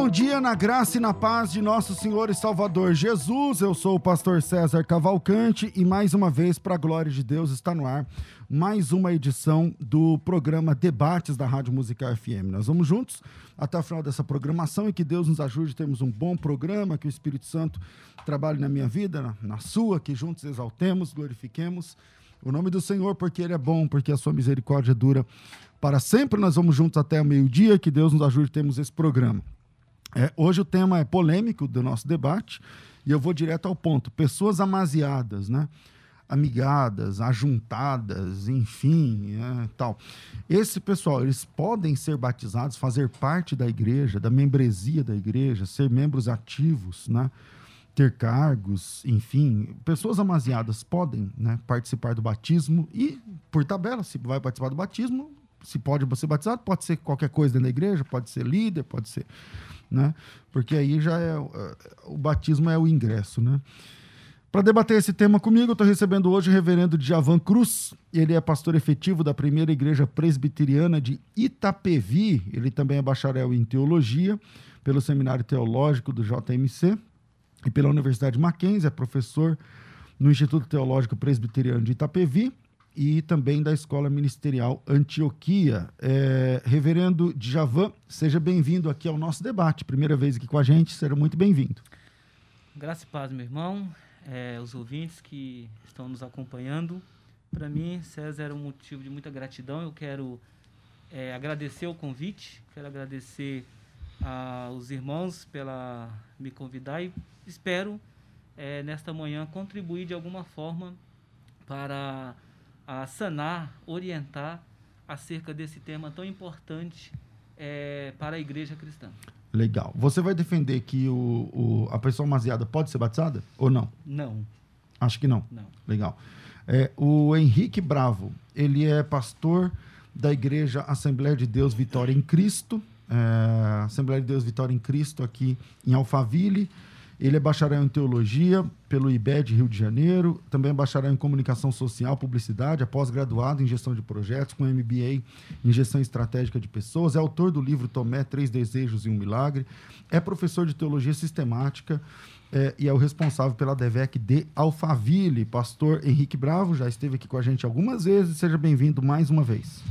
[0.00, 3.60] Bom dia na graça e na paz de nosso Senhor e Salvador Jesus.
[3.60, 7.50] Eu sou o pastor César Cavalcante e mais uma vez, para a glória de Deus,
[7.50, 8.08] está no ar
[8.48, 12.44] mais uma edição do programa Debates da Rádio Musical FM.
[12.50, 13.22] Nós vamos juntos
[13.58, 16.96] até o final dessa programação e que Deus nos ajude a termos um bom programa,
[16.96, 17.78] que o Espírito Santo
[18.24, 21.94] trabalhe na minha vida, na, sua, que juntos exaltemos, glorifiquemos
[22.42, 25.26] o nome do Senhor, porque Ele é bom, porque a sua misericórdia dura
[25.78, 26.40] para sempre.
[26.40, 29.42] Nós vamos juntos até o meio-dia, que Deus nos ajude a termos esse programa.
[30.14, 32.60] É, hoje o tema é polêmico do nosso debate
[33.06, 34.10] e eu vou direto ao ponto.
[34.10, 35.68] Pessoas amaziadas, né?
[36.30, 39.98] amigadas, ajuntadas, enfim, é, tal.
[40.48, 45.90] Esse pessoal, eles podem ser batizados, fazer parte da igreja, da membresia da igreja, ser
[45.90, 47.28] membros ativos, né?
[47.96, 54.40] ter cargos, enfim, pessoas amaziadas podem né, participar do batismo e, por tabela, se vai
[54.40, 58.30] participar do batismo, se pode ser batizado, pode ser qualquer coisa dentro da igreja, pode
[58.30, 59.26] ser líder, pode ser
[59.90, 60.14] né?
[60.52, 61.36] Porque aí já é
[62.06, 63.60] o batismo é o ingresso, né?
[64.52, 67.94] Para debater esse tema comigo, estou recebendo hoje o reverendo Djavan Cruz.
[68.12, 72.42] Ele é pastor efetivo da primeira igreja presbiteriana de Itapevi.
[72.52, 74.38] Ele também é bacharel em teologia
[74.82, 76.98] pelo Seminário Teológico do JMC
[77.64, 78.88] e pela Universidade Mackenzie.
[78.88, 79.56] É professor
[80.18, 82.52] no Instituto Teológico Presbiteriano de Itapevi
[83.00, 85.88] e também da Escola Ministerial Antioquia.
[85.98, 89.86] É, Reverendo Djavan, seja bem-vindo aqui ao nosso debate.
[89.86, 91.80] Primeira vez aqui com a gente, seja muito bem-vindo.
[92.76, 93.88] Graça e paz, meu irmão,
[94.26, 97.00] é, os ouvintes que estão nos acompanhando.
[97.50, 99.80] Para mim, César é um motivo de muita gratidão.
[99.80, 100.38] Eu quero
[101.10, 103.64] é, agradecer o convite, quero agradecer
[104.22, 107.10] aos irmãos pela me convidar e
[107.46, 107.98] espero,
[108.58, 110.94] é, nesta manhã, contribuir de alguma forma
[111.66, 112.36] para
[112.90, 114.60] a sanar, orientar
[115.06, 117.12] acerca desse tema tão importante
[117.56, 119.08] é, para a igreja cristã.
[119.52, 119.92] Legal.
[119.94, 123.88] Você vai defender que o, o, a pessoa maziada pode ser batizada ou não?
[124.04, 124.44] Não.
[125.00, 125.44] Acho que não.
[125.52, 125.66] Não.
[125.86, 126.18] Legal.
[126.66, 129.70] É, o Henrique Bravo, ele é pastor
[130.12, 135.22] da igreja Assembleia de Deus Vitória em Cristo, é, Assembleia de Deus Vitória em Cristo
[135.22, 135.56] aqui
[135.86, 136.68] em Alphaville.
[137.20, 141.70] Ele é bacharel em teologia pelo IBED Rio de Janeiro, também é bacharel em comunicação
[141.70, 145.22] social, publicidade, é pós-graduado em gestão de projetos, com MBA
[145.62, 149.66] em gestão estratégica de pessoas, é autor do livro Tomé, Três Desejos e um Milagre,
[150.10, 152.00] é professor de teologia sistemática
[152.50, 155.44] é, e é o responsável pela DEVEC de Alphaville.
[155.44, 159.42] Pastor Henrique Bravo já esteve aqui com a gente algumas vezes, seja bem-vindo mais uma
[159.42, 159.82] vez.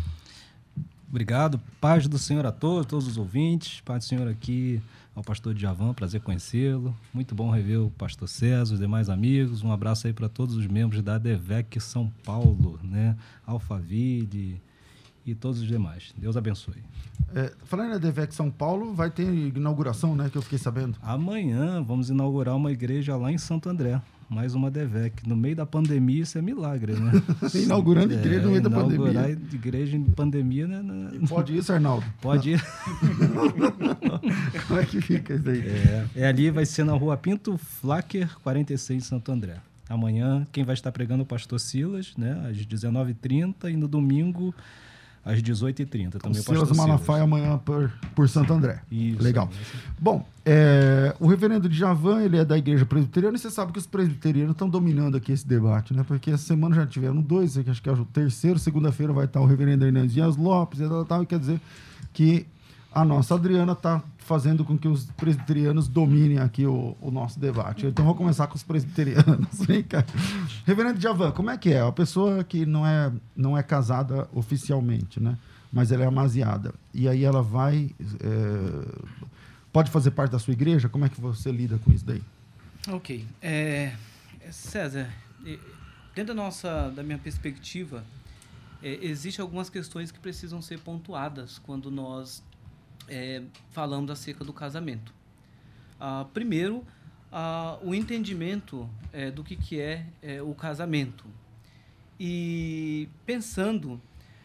[1.10, 1.60] Obrigado.
[1.82, 3.82] Paz do Senhor a todos, todos os ouvintes.
[3.82, 4.80] Paz do Senhor aqui
[5.16, 6.96] ao pastor Djavan, prazer conhecê-lo.
[7.12, 9.64] Muito bom rever o pastor César, os demais amigos.
[9.64, 13.18] Um abraço aí para todos os membros da DEVEC São Paulo, né?
[13.46, 14.62] Alphaville
[15.26, 16.14] e todos os demais.
[16.16, 16.84] Deus abençoe.
[17.34, 20.30] É, falando na DEVEC São Paulo, vai ter inauguração, né?
[20.30, 20.96] Que eu fiquei sabendo.
[21.02, 25.28] Amanhã vamos inaugurar uma igreja lá em Santo André mais uma DEVEC.
[25.28, 27.12] No meio da pandemia, isso é milagre, né?
[27.56, 29.10] Inaugurando é, igreja no meio da pandemia.
[29.10, 31.12] Inaugurar igreja em pandemia, né?
[31.28, 32.06] Pode isso, Arnaldo?
[32.22, 32.64] Pode ir.
[34.68, 35.62] Como é que fica isso aí?
[35.62, 39.56] É, é, ali, vai ser na rua Pinto Flacker, 46, Santo André.
[39.90, 42.48] Amanhã, quem vai estar pregando é o pastor Silas, né?
[42.48, 44.54] Às 19h30 e no domingo
[45.24, 46.18] às 18h30.
[46.20, 48.82] Também Silas Malafaia amanhã por, por Santo André.
[48.92, 49.22] Isso.
[49.22, 49.50] Legal.
[50.00, 53.88] Bom, é, o reverendo Djavan, ele é da igreja presbiteriana e você sabe que os
[53.88, 56.04] presbiterianos estão dominando aqui esse debate, né?
[56.08, 59.46] Porque essa semana já tiveram dois, acho que é o terceiro, segunda-feira vai estar o
[59.46, 61.60] reverendo Hernandes Dias Lopes, e tal, tal, quer dizer
[62.14, 62.46] que
[62.92, 67.86] a nossa Adriana está fazendo com que os presbiterianos dominem aqui o, o, nosso debate.
[67.86, 69.48] Então vou começar com os presbiterianos.
[69.66, 70.04] Vem cá.
[70.66, 71.82] Reverendo Javan, como é que é?
[71.82, 75.38] A pessoa que não é, não é casada oficialmente, né?
[75.72, 76.74] Mas ela é amaziada.
[76.94, 77.92] E aí ela vai.
[78.20, 79.10] É,
[79.72, 80.90] pode fazer parte da sua igreja?
[80.90, 82.24] Como é que você lida com isso daí?
[82.88, 83.26] Ok.
[83.42, 83.94] É,
[84.52, 85.10] César,
[86.16, 88.04] dentro da nossa, da minha perspectiva,
[88.82, 92.42] é, existem algumas questões que precisam ser pontuadas quando nós
[93.10, 93.42] é,
[93.72, 95.14] falando acerca do casamento.
[96.00, 96.86] Ah, primeiro,
[97.32, 101.26] ah, o entendimento é, do que, que é, é, o casamento.
[102.20, 104.02] E pensando,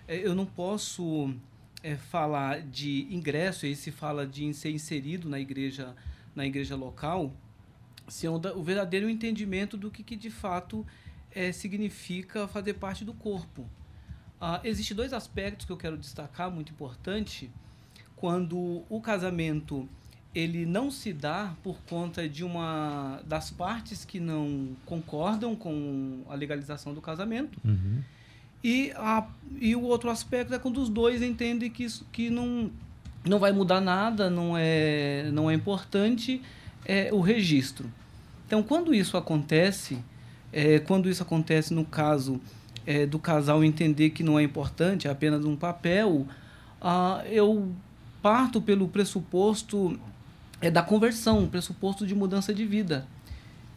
[0.06, 1.34] é, eu não posso
[1.82, 5.94] é, falar de ingresso, aí se fala de ser inserido na igreja,
[6.34, 7.32] na igreja local,
[8.08, 10.86] sem o, o verdadeiro entendimento do que, que de fato
[11.30, 13.68] é, significa fazer parte do corpo.
[14.40, 17.50] Ah, Existem dois aspectos que eu quero destacar, muito importante,
[18.16, 19.88] quando o casamento
[20.34, 26.34] ele não se dá por conta de uma das partes que não concordam com a
[26.34, 27.56] legalização do casamento.
[27.64, 28.02] Uhum.
[28.62, 29.28] E, a,
[29.60, 32.70] e o outro aspecto é quando os dois entendem que isso que não,
[33.24, 36.42] não vai mudar nada, não é, não é importante
[36.84, 37.88] é, o registro.
[38.46, 39.98] Então, quando isso acontece,
[40.52, 42.40] é, quando isso acontece no caso
[42.86, 46.26] é, do casal entender que não é importante, é apenas um papel,
[46.80, 47.72] ah, eu
[48.24, 50.00] parto pelo pressuposto
[50.58, 53.06] é da conversão, pressuposto de mudança de vida.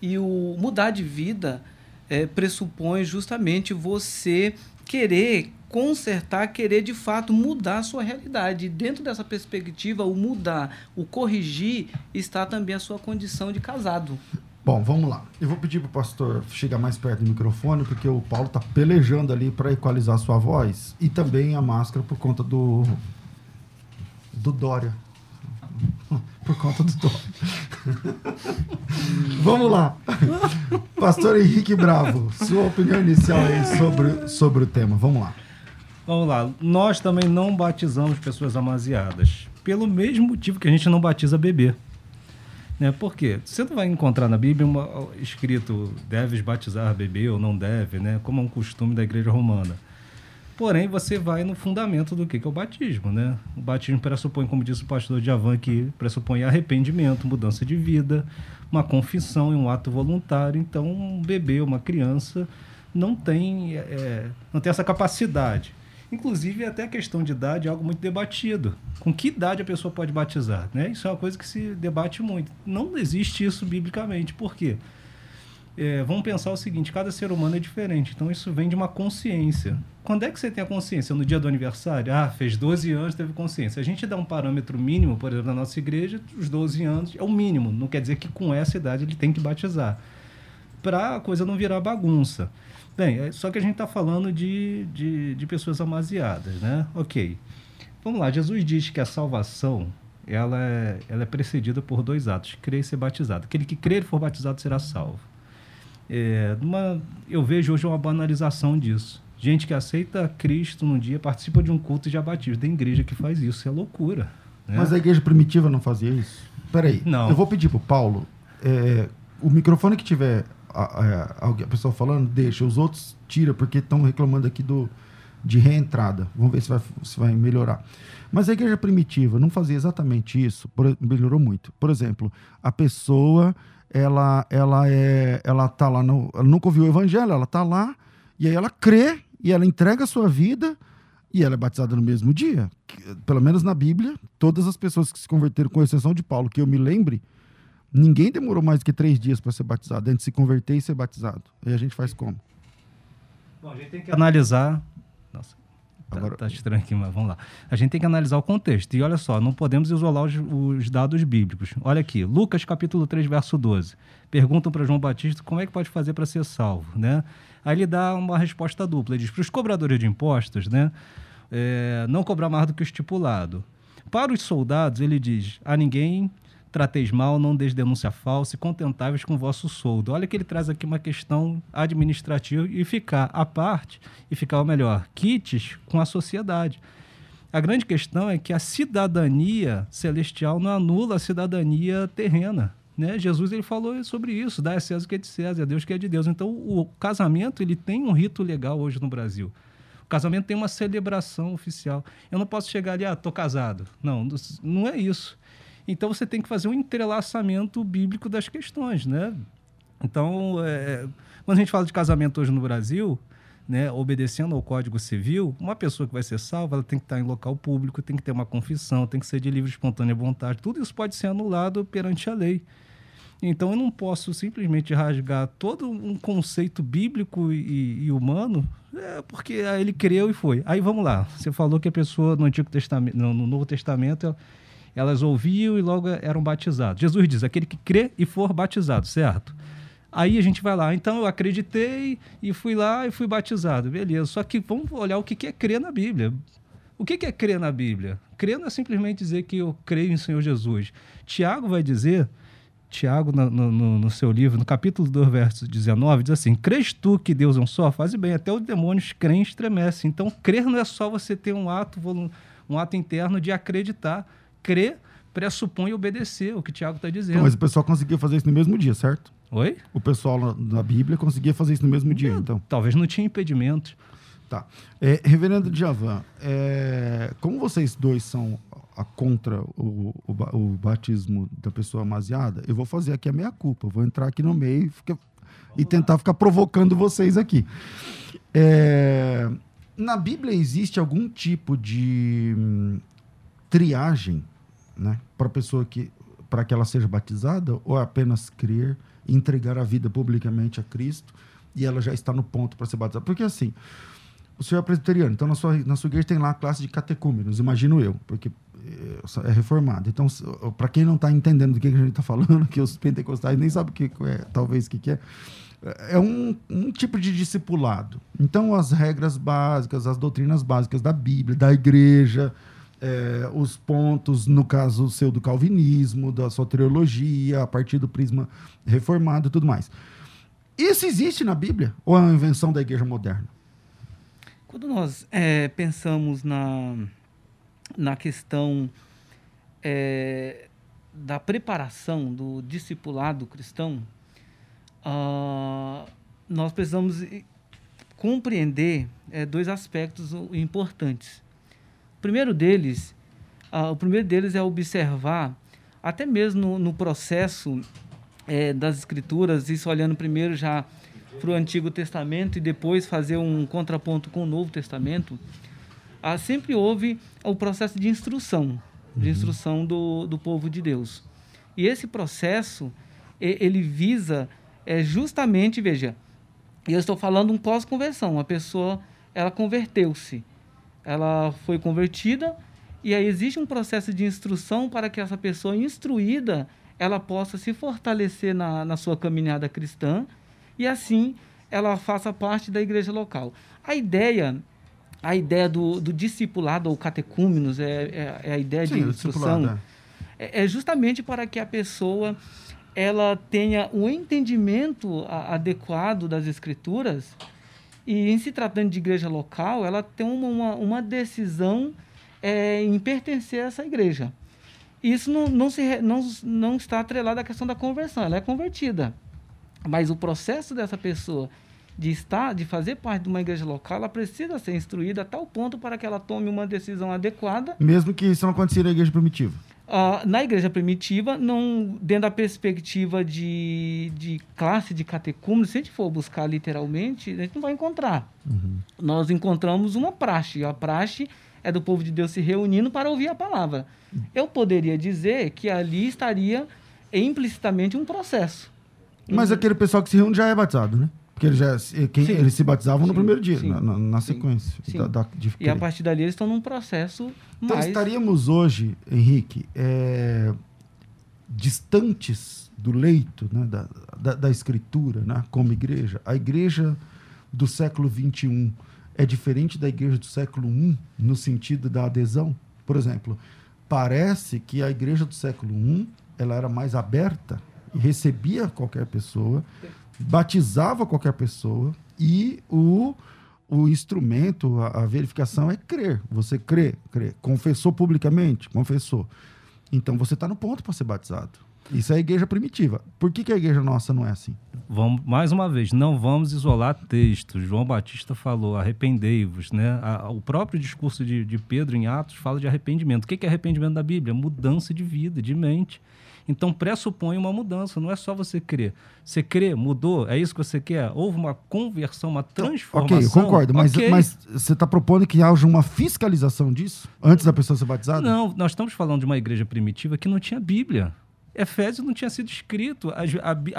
[0.02, 1.62] E o mudar de vida
[2.10, 4.56] é, pressupõe justamente você
[4.86, 8.68] querer consertar, querer de fato mudar a sua realidade.
[8.68, 14.18] E dentro dessa perspectiva, o mudar, o corrigir, está também a sua condição de casado.
[14.64, 15.26] Bom, vamos lá.
[15.42, 18.62] Eu vou pedir para o pastor chegar mais perto do microfone, porque o Paulo está
[18.74, 22.84] pelejando ali para equalizar a sua voz e também a máscara por conta do
[24.38, 24.94] do Dória.
[26.46, 27.20] Por conta do Dória.
[29.42, 29.96] Vamos lá.
[30.96, 34.96] Pastor Henrique Bravo, sua opinião inicial aí sobre, sobre o tema.
[34.96, 35.34] Vamos lá.
[36.06, 36.50] Vamos lá.
[36.62, 39.48] Nós também não batizamos pessoas amaziadas.
[39.64, 41.76] Pelo mesmo motivo que a gente não batiza bebê.
[42.80, 42.92] Né?
[42.92, 43.40] Por quê?
[43.44, 48.20] Você não vai encontrar na Bíblia uma, escrito deves batizar bebê ou não deve, né?
[48.24, 49.76] como é um costume da igreja romana.
[50.58, 53.38] Porém, você vai no fundamento do que, é o batismo, né?
[53.56, 58.26] O batismo pressupõe, como disse o pastor Javan, que pressupõe arrependimento, mudança de vida,
[58.72, 60.60] uma confissão e um ato voluntário.
[60.60, 62.48] Então, um bebê, uma criança,
[62.92, 65.76] não tem, é, não tem essa capacidade.
[66.12, 68.76] Inclusive, até a questão de idade é algo muito debatido.
[69.00, 70.70] Com que idade a pessoa pode batizar?
[70.74, 70.90] Né?
[70.90, 72.52] Isso é uma coisa que se debate muito.
[72.66, 74.34] Não existe isso biblicamente.
[74.34, 74.78] Por quê?
[75.78, 78.88] É, vamos pensar o seguinte: cada ser humano é diferente, então isso vem de uma
[78.88, 79.78] consciência.
[80.04, 81.14] Quando é que você tem a consciência?
[81.14, 82.12] No dia do aniversário?
[82.12, 83.80] Ah, fez 12 anos, teve consciência.
[83.80, 87.22] A gente dá um parâmetro mínimo, por exemplo, na nossa igreja, os 12 anos é
[87.22, 87.72] o mínimo.
[87.72, 90.00] Não quer dizer que com essa idade ele tem que batizar.
[90.82, 92.50] Para a coisa não virar bagunça.
[92.96, 96.88] Bem, é, só que a gente está falando de, de, de pessoas amaziadas, né?
[96.96, 97.38] Ok.
[98.04, 99.88] Vamos lá, Jesus diz que a salvação
[100.26, 103.46] ela é, ela é precedida por dois atos: crer e ser batizado.
[103.46, 105.20] Aquele que crer e for batizado será salvo.
[106.10, 109.22] É, uma, eu vejo hoje uma banalização disso.
[109.38, 112.60] Gente que aceita Cristo num dia, participa de um culto e já batiza.
[112.60, 114.30] Tem igreja que faz isso, é loucura.
[114.68, 114.76] Né?
[114.78, 116.42] Mas a igreja primitiva não fazia isso?
[116.72, 117.30] Peraí, Não.
[117.30, 118.26] eu vou pedir pro Paulo,
[118.64, 119.08] é,
[119.42, 122.66] o microfone que tiver a, a, a pessoa falando, deixa.
[122.66, 124.90] Os outros tira, porque estão reclamando aqui do,
[125.46, 126.28] de reentrada.
[126.36, 127.84] Vamos ver se vai, se vai melhorar.
[128.32, 131.72] Mas a igreja primitiva não fazia exatamente isso, por- melhorou muito.
[131.80, 132.32] Por exemplo,
[132.62, 133.56] a pessoa,
[133.90, 137.96] ela, ela, é, ela tá lá, no, ela nunca ouviu o evangelho, ela tá lá,
[138.40, 140.78] e aí ela crê, e ela entrega a sua vida,
[141.34, 142.70] e ela é batizada no mesmo dia.
[143.26, 146.62] Pelo menos na Bíblia, todas as pessoas que se converteram, com exceção de Paulo, que
[146.62, 147.22] eu me lembre,
[147.92, 150.82] ninguém demorou mais do que três dias para ser batizado, antes de se converter e
[150.82, 151.44] ser batizado.
[151.66, 152.40] E a gente faz como?
[153.62, 154.82] Bom, a gente tem que analisar.
[155.34, 155.56] Nossa,
[156.10, 157.38] tá, Agora- tá estranho aqui, mas vamos lá.
[157.70, 158.94] A gente tem que analisar o contexto.
[158.96, 161.74] E olha só, não podemos isolar os, os dados bíblicos.
[161.82, 163.96] Olha aqui, Lucas capítulo 3, verso 12.
[164.30, 167.24] Perguntam para João Batista como é que pode fazer para ser salvo, né?
[167.64, 169.16] Aí ele dá uma resposta dupla.
[169.16, 170.92] Ele diz para os cobradores de impostos, né?
[171.52, 173.64] é, não cobrar mais do que o estipulado.
[174.12, 176.30] Para os soldados, ele diz: a ninguém
[176.78, 180.12] trateis mal, não deis denúncia falsa e contentáveis com o vosso soldo.
[180.12, 184.66] Olha que ele traz aqui uma questão administrativa e ficar à parte e ficar, ou
[184.66, 186.80] melhor, quites com a sociedade.
[187.52, 192.76] A grande questão é que a cidadania celestial não anula a cidadania terrena.
[192.96, 193.18] Né?
[193.18, 195.82] Jesus ele falou sobre isso, dá a César o que é de César, a Deus
[195.82, 196.28] o que é de Deus.
[196.28, 199.52] Então o casamento ele tem um rito legal hoje no Brasil.
[200.04, 202.06] O casamento tem uma celebração oficial.
[202.32, 203.88] Eu não posso chegar ali, ah, tô casado.
[204.02, 204.28] Não,
[204.62, 205.40] não é isso.
[205.88, 209.34] Então você tem que fazer um entrelaçamento bíblico das questões, né?
[210.04, 211.08] Então, é,
[211.46, 213.18] quando a gente fala de casamento hoje no Brasil,
[213.68, 217.20] né, obedecendo ao Código Civil, uma pessoa que vai ser salva, ela tem que estar
[217.20, 220.60] em local público, tem que ter uma confissão, tem que ser de livre espontânea vontade.
[220.62, 222.62] Tudo isso pode ser anulado perante a lei.
[223.42, 229.54] Então, eu não posso simplesmente rasgar todo um conceito bíblico e, e humano, é, porque
[229.54, 230.64] ele creu e foi.
[230.66, 231.24] Aí vamos lá.
[231.38, 234.38] Você falou que a pessoa no Antigo Testamento, no Novo Testamento, ela,
[234.98, 237.00] elas ouviam e logo eram batizadas.
[237.00, 239.56] Jesus diz: aquele que crê e for batizado, certo?
[240.12, 244.26] Aí a gente vai lá, então eu acreditei e fui lá e fui batizado, beleza.
[244.26, 246.34] Só que vamos olhar o que é crer na Bíblia.
[246.98, 248.20] O que é crer na Bíblia?
[248.38, 250.92] Crer não é simplesmente dizer que eu creio em Senhor Jesus.
[251.26, 252.28] Tiago vai dizer,
[252.90, 257.20] Tiago, no, no, no, seu livro, no capítulo 2, verso 19, diz assim: Crês tu
[257.20, 257.92] que Deus é um só?
[257.92, 260.10] Faz bem, até os demônios creem e estremecem.
[260.10, 262.00] Então, crer não é só você ter um ato,
[262.68, 264.28] um ato interno de acreditar.
[264.68, 265.00] Crer
[265.34, 267.36] pressupõe obedecer, o que Tiago está dizendo.
[267.36, 269.32] Então, mas o pessoal conseguia fazer isso no mesmo dia, certo?
[269.52, 269.78] Oi?
[269.94, 272.62] O pessoal na Bíblia conseguia fazer isso no mesmo dia, não, então.
[272.68, 273.96] Talvez não tinha impedimentos.
[274.50, 274.66] Tá.
[275.00, 278.60] É, Reverendo Djavan, é, como vocês dois são
[278.96, 283.52] a, contra o, o, o, batismo da pessoa amaziada, eu vou fazer aqui a minha
[283.52, 283.88] culpa.
[283.88, 285.18] Vou entrar aqui no meio e, fica,
[285.78, 287.64] e tentar ficar provocando vocês aqui.
[288.52, 289.50] É,
[289.96, 293.00] na Bíblia existe algum tipo de hum,
[293.70, 294.44] triagem
[294.98, 296.12] né, para a pessoa que
[296.50, 298.96] para que ela seja batizada ou apenas crer,
[299.28, 301.34] entregar a vida publicamente a Cristo
[301.76, 303.26] e ela já está no ponto para ser batizada?
[303.26, 303.74] Porque assim,
[304.58, 306.88] o senhor é presbiteriano, então na sua, na sua igreja tem lá a classe de
[306.88, 308.50] catecúmenos, imagino eu, porque
[309.44, 310.10] é reformado.
[310.10, 310.28] Então,
[310.78, 313.70] para quem não está entendendo do que, a gente está falando, que os pentecostais nem
[313.70, 315.20] sabem o que é, talvez o que, que é,
[316.10, 318.20] é um, um, tipo de discipulado.
[318.40, 322.54] Então, as regras básicas, as doutrinas básicas da Bíblia, da igreja,
[323.02, 328.50] é, os pontos, no caso seu do calvinismo, da soteriologia, a partir do prisma
[328.86, 329.90] reformado e tudo mais.
[330.78, 333.48] Isso existe na Bíblia ou é uma invenção da igreja moderna?
[334.68, 336.96] Quando nós é, pensamos na,
[337.98, 338.90] na questão
[339.82, 340.68] é,
[341.14, 344.04] da preparação do discipulado cristão,
[345.06, 346.08] uh,
[346.48, 347.24] nós precisamos
[348.16, 351.42] compreender é, dois aspectos importantes.
[352.28, 353.16] O primeiro deles,
[353.72, 355.58] uh, o primeiro deles é observar,
[356.04, 357.80] até mesmo no, no processo
[358.46, 360.84] é, das escrituras, isso olhando primeiro já
[361.40, 365.40] para o Antigo Testamento e depois fazer um contraponto com o Novo Testamento,
[366.22, 368.78] ah, sempre houve o processo de instrução,
[369.16, 369.32] de uhum.
[369.32, 371.24] instrução do, do povo de Deus.
[371.78, 372.92] E esse processo,
[373.40, 374.50] ele visa
[374.86, 376.14] é, justamente, veja,
[376.90, 379.00] eu estou falando um pós-conversão, a pessoa,
[379.34, 380.44] ela converteu-se,
[381.08, 382.54] ela foi convertida,
[383.02, 386.68] e aí existe um processo de instrução para que essa pessoa instruída,
[387.00, 390.26] ela possa se fortalecer na, na sua caminhada cristã,
[390.78, 391.34] e assim
[391.72, 393.54] ela faça parte da igreja local.
[393.82, 394.62] A ideia
[395.24, 399.80] a ideia do, do discipulado ou catecúmenos é, é, é, a ideia Sim, de instrução
[400.38, 402.36] é, é, justamente para que a pessoa
[402.94, 407.36] ela tenha um entendimento a, adequado das escrituras
[408.08, 411.94] e em se tratando de igreja local ela tem uma, uma, uma decisão
[412.42, 414.34] é, em pertencer a essa igreja
[415.04, 419.14] isso não, não, se, não, não está atrelado à questão da conversão ela é convertida
[419.88, 421.50] mas o processo dessa pessoa
[421.98, 425.48] de estar, de fazer parte de uma igreja local, ela precisa ser instruída a tal
[425.48, 427.76] ponto para que ela tome uma decisão adequada.
[427.80, 429.54] Mesmo que isso não aconteça na igreja primitiva.
[429.88, 435.82] Uh, na igreja primitiva, não, dentro da perspectiva de, de classe de catecúmenos, se a
[435.82, 438.30] gente for buscar literalmente, a gente não vai encontrar.
[438.46, 438.80] Uhum.
[439.02, 440.66] Nós encontramos uma praxe.
[440.66, 441.30] A praxe
[441.64, 443.86] é do povo de Deus se reunindo para ouvir a palavra.
[444.36, 446.68] Eu poderia dizer que ali estaria
[447.12, 448.70] implicitamente um processo.
[449.30, 451.10] Mas aquele pessoal que se reúne já é batizado, né?
[451.34, 451.78] Porque eles, já,
[452.12, 454.74] quem, eles se batizavam sim, no primeiro dia, na, na, na, sequência.
[454.96, 455.28] Da, da,
[455.60, 460.54] e a partir dali eles estão num processo então, estaríamos hoje, Henrique, é,
[461.50, 463.88] distantes do leito né, da,
[464.20, 466.22] da, da, escritura né, como igreja.
[466.26, 466.96] A igreja
[467.52, 468.72] do século XXI
[469.16, 472.56] é diferente da igreja do século I no sentido da adesão?
[472.86, 473.38] Por exemplo,
[473.90, 477.60] parece que a igreja do século I ela era mais aberta
[477.96, 479.66] e recebia qualquer pessoa,
[480.20, 483.16] batizava qualquer pessoa e o,
[483.70, 486.22] o instrumento, a, a verificação é crer.
[486.30, 487.34] Você crê, crê.
[487.42, 488.70] Confessou publicamente?
[488.70, 489.28] Confessou.
[489.92, 491.68] Então você está no ponto para ser batizado.
[491.92, 493.02] Isso é a igreja primitiva.
[493.18, 494.56] Por que, que, a igreja nossa não é assim?
[494.90, 497.64] Vamos, mais uma vez, não vamos isolar textos.
[497.64, 499.72] João Batista falou, arrependei-vos.
[499.72, 500.00] Né?
[500.30, 503.24] O próprio discurso de, de, Pedro em Atos fala de arrependimento.
[503.24, 504.34] O que, que é arrependimento da Bíblia?
[504.34, 506.02] Mudança de vida, de mente.
[506.48, 508.94] Então pressupõe uma mudança, não é só você crer.
[509.24, 511.12] Você crê, mudou, é isso que você quer?
[511.14, 513.18] Houve uma conversão, uma transformação.
[513.18, 514.10] Ok, eu concordo, mas, okay.
[514.10, 518.22] mas você está propondo que haja uma fiscalização disso antes da pessoa ser batizada?
[518.22, 521.14] Não, nós estamos falando de uma igreja primitiva que não tinha Bíblia.
[521.54, 523.10] Efésios não tinha sido escrito.
[523.10, 523.24] A,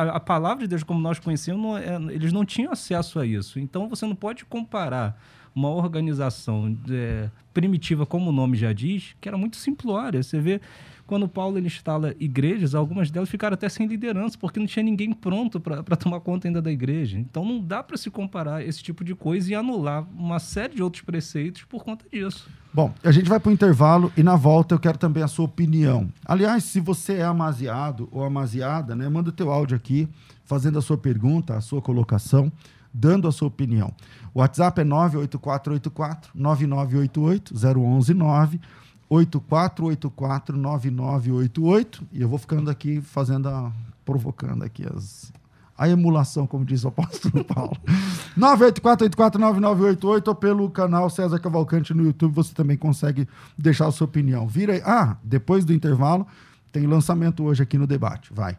[0.03, 3.25] a, a palavra de Deus, como nós conhecemos, não, é, eles não tinham acesso a
[3.25, 3.59] isso.
[3.61, 5.19] Então você não pode comparar
[5.55, 10.23] uma organização é, primitiva, como o nome já diz, que era muito simplória.
[10.23, 10.61] Você vê
[11.09, 15.11] quando Paulo ele instala igrejas, algumas delas ficaram até sem liderança, porque não tinha ninguém
[15.11, 17.19] pronto para tomar conta ainda da igreja.
[17.19, 20.83] Então não dá para se comparar esse tipo de coisa e anular uma série de
[20.83, 22.50] outros preceitos por conta disso.
[22.75, 25.47] Bom, a gente vai para o intervalo e na volta eu quero também a sua
[25.47, 26.12] opinião.
[26.27, 30.07] Aliás, se você é amaziado ou amaziada, né, manda o teu áudio aqui,
[30.45, 32.53] fazendo a sua pergunta, a sua colocação,
[32.93, 33.95] dando a sua opinião.
[34.35, 38.61] O WhatsApp é 98484 9988 0119
[39.11, 43.73] 84849988 e eu vou ficando aqui fazendo a
[44.05, 45.33] provocando aqui as
[45.79, 47.77] a emulação, como diz o apóstolo Paulo.
[48.37, 54.49] 984849988 ou pelo canal César Cavalcante no YouTube, você também consegue deixar a sua opinião.
[54.49, 54.83] Vira aí.
[54.85, 56.27] Ah, depois do intervalo,
[56.73, 58.35] tem lançamento hoje aqui no debate.
[58.35, 58.59] Vai.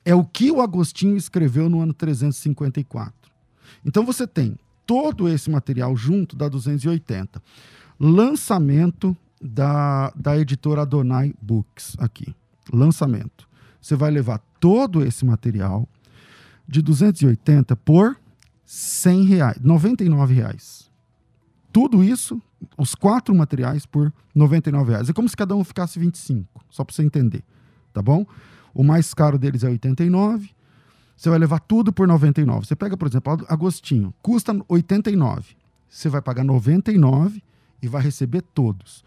[0.06, 3.14] É o que o Agostinho escreveu no ano 354.
[3.86, 7.42] Então você tem todo esse material junto da 280.
[8.00, 12.34] Lançamento da, da editora Adonai Books aqui.
[12.72, 13.48] Lançamento.
[13.84, 15.86] Você vai levar todo esse material
[16.66, 18.18] de 280 por
[18.66, 20.90] 100 reais, 99 reais.
[21.70, 22.42] Tudo isso,
[22.78, 25.10] os quatro materiais por 99 reais.
[25.10, 27.44] É como se cada um ficasse 25, só para você entender,
[27.92, 28.26] tá bom?
[28.74, 30.50] O mais caro deles é 89.
[31.18, 32.66] Você vai levar tudo por 99.
[32.66, 35.58] Você pega, por exemplo, Agostinho, custa 89.
[35.90, 37.44] Você vai pagar 99
[37.82, 39.04] e vai receber todos.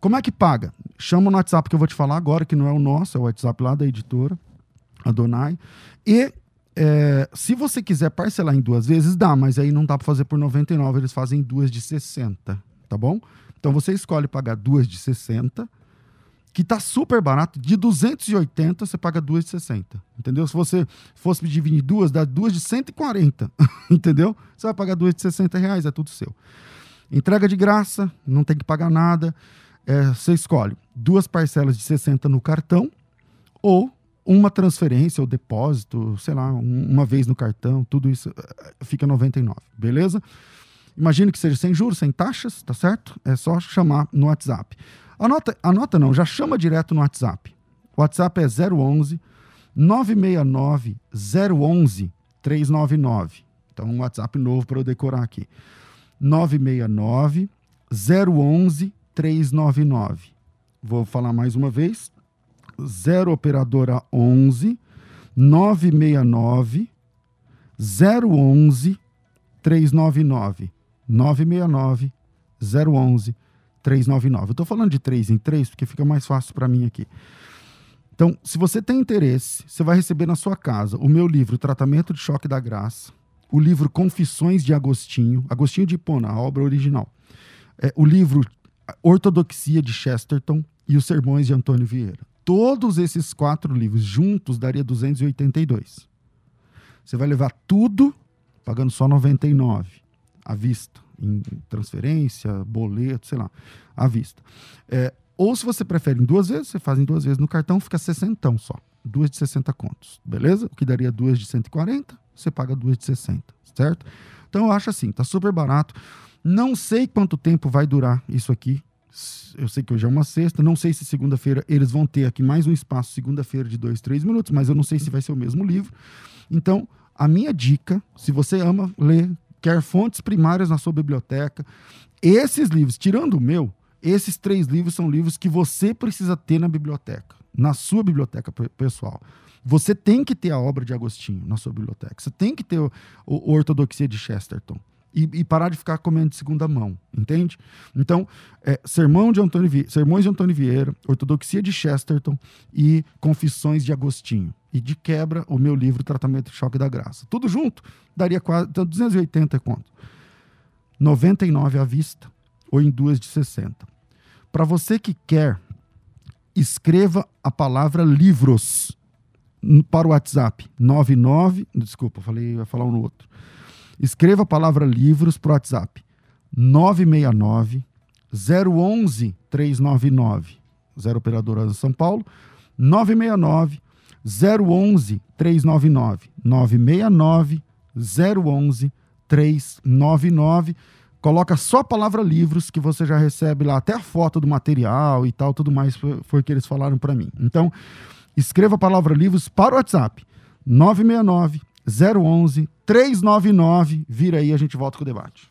[0.00, 0.72] Como é que paga?
[0.98, 3.20] Chama no WhatsApp que eu vou te falar agora, que não é o nosso, é
[3.20, 4.38] o WhatsApp lá da editora,
[5.04, 5.58] a Donai.
[6.06, 6.32] E
[6.74, 10.24] é, se você quiser parcelar em duas vezes, dá, mas aí não dá para fazer
[10.24, 13.20] por 99, eles fazem duas de 60, tá bom?
[13.58, 15.68] Então você escolhe pagar duas de 60,
[16.54, 17.60] que tá super barato.
[17.60, 20.46] De 280, você paga duas de 60, entendeu?
[20.46, 23.50] Se você fosse dividir duas, dá duas de 140,
[23.90, 24.34] entendeu?
[24.56, 26.34] Você vai pagar duas de 60 reais, é tudo seu.
[27.12, 29.34] Entrega de graça, não tem que pagar nada
[29.86, 32.90] é, você escolhe duas parcelas de 60 no cartão
[33.62, 33.90] ou
[34.24, 39.06] uma transferência ou depósito, sei lá, um, uma vez no cartão, tudo isso é, fica
[39.06, 40.22] 99, beleza?
[40.96, 43.18] Imagine que seja sem juros, sem taxas, tá certo?
[43.24, 44.76] É só chamar no WhatsApp.
[45.18, 47.54] Anota, anota não, já chama direto no WhatsApp.
[47.96, 49.20] O WhatsApp é 011
[49.74, 52.12] 969 011
[52.42, 53.42] 399.
[53.72, 55.48] Então, um WhatsApp novo para eu decorar aqui.
[56.20, 57.48] 969
[57.92, 60.32] 011 399.
[60.82, 62.10] Vou falar mais uma vez.
[62.82, 64.78] 0 operadora 11
[65.36, 66.88] 969
[67.78, 68.98] 011
[69.62, 70.72] 399.
[71.06, 72.12] 969
[72.62, 73.36] 011
[73.82, 74.46] 399.
[74.46, 77.06] Eu estou falando de 3 em 3 porque fica mais fácil para mim aqui.
[78.14, 82.14] Então, se você tem interesse, você vai receber na sua casa o meu livro Tratamento
[82.14, 83.12] de Choque da Graça,
[83.52, 87.12] o livro Confissões de Agostinho, Agostinho de Hipona, a obra original.
[87.82, 88.42] É, o livro
[89.02, 92.18] Ortodoxia de Chesterton e os Sermões de Antônio Vieira.
[92.44, 96.08] Todos esses quatro livros juntos daria 282.
[97.04, 98.14] Você vai levar tudo
[98.64, 99.88] pagando só 99
[100.44, 103.50] à vista, em transferência, boleto, sei lá,
[103.96, 104.42] à vista.
[104.88, 107.80] É, ou se você prefere em duas vezes, você faz em duas vezes no cartão,
[107.80, 108.74] fica 60 só.
[109.04, 110.66] Duas de 60 contos, beleza?
[110.66, 113.42] O que daria duas de 140, você paga duas de 60,
[113.74, 114.04] certo?
[114.48, 115.94] Então eu acho assim, tá super barato.
[116.42, 118.82] Não sei quanto tempo vai durar isso aqui.
[119.58, 122.42] Eu sei que hoje é uma sexta, não sei se segunda-feira eles vão ter aqui
[122.42, 125.32] mais um espaço, segunda-feira de dois, três minutos, mas eu não sei se vai ser
[125.32, 125.92] o mesmo livro.
[126.50, 131.66] Então, a minha dica, se você ama ler, quer fontes primárias na sua biblioteca.
[132.22, 133.72] Esses livros, tirando o meu,
[134.02, 139.20] esses três livros são livros que você precisa ter na biblioteca, na sua biblioteca pessoal.
[139.62, 142.14] Você tem que ter a obra de Agostinho na sua biblioteca.
[142.16, 142.90] Você tem que ter o,
[143.26, 144.78] o Ortodoxia de Chesterton.
[145.12, 147.58] E, e, parar de ficar comendo de segunda mão, entende?
[147.96, 148.28] Então,
[148.62, 152.38] é, Sermão de Antônio Sermões de Antônio Vieira, Ortodoxia de Chesterton
[152.72, 154.54] e Confissões de Agostinho.
[154.72, 157.26] E de quebra, o meu livro Tratamento de Choque da Graça.
[157.28, 157.82] Tudo junto,
[158.16, 159.92] daria quase 280 quanto?
[161.00, 162.30] 99 à vista,
[162.70, 163.74] ou em duas de 60.
[164.52, 165.58] Para você que quer,
[166.54, 168.96] escreva a palavra livros
[169.90, 170.68] para o WhatsApp.
[170.78, 173.28] 99, desculpa, falei, ia falar um no outro.
[174.00, 176.02] Escreva a palavra livros para o WhatsApp.
[176.56, 177.84] 969
[178.32, 180.58] 011 399.
[180.98, 182.24] 0 operadora de São Paulo.
[182.78, 183.80] 969
[184.24, 186.30] 011 399.
[186.42, 187.62] 969
[187.94, 188.92] 011
[189.28, 190.76] 399.
[191.20, 195.26] Coloca só a palavra livros que você já recebe lá, até a foto do material
[195.26, 197.30] e tal, tudo mais foi, foi que eles falaram para mim.
[197.38, 197.70] Então,
[198.34, 200.24] escreva a palavra livros para o WhatsApp.
[200.66, 204.04] 969 011 399.
[204.08, 205.50] Vira aí, a gente volta com o debate.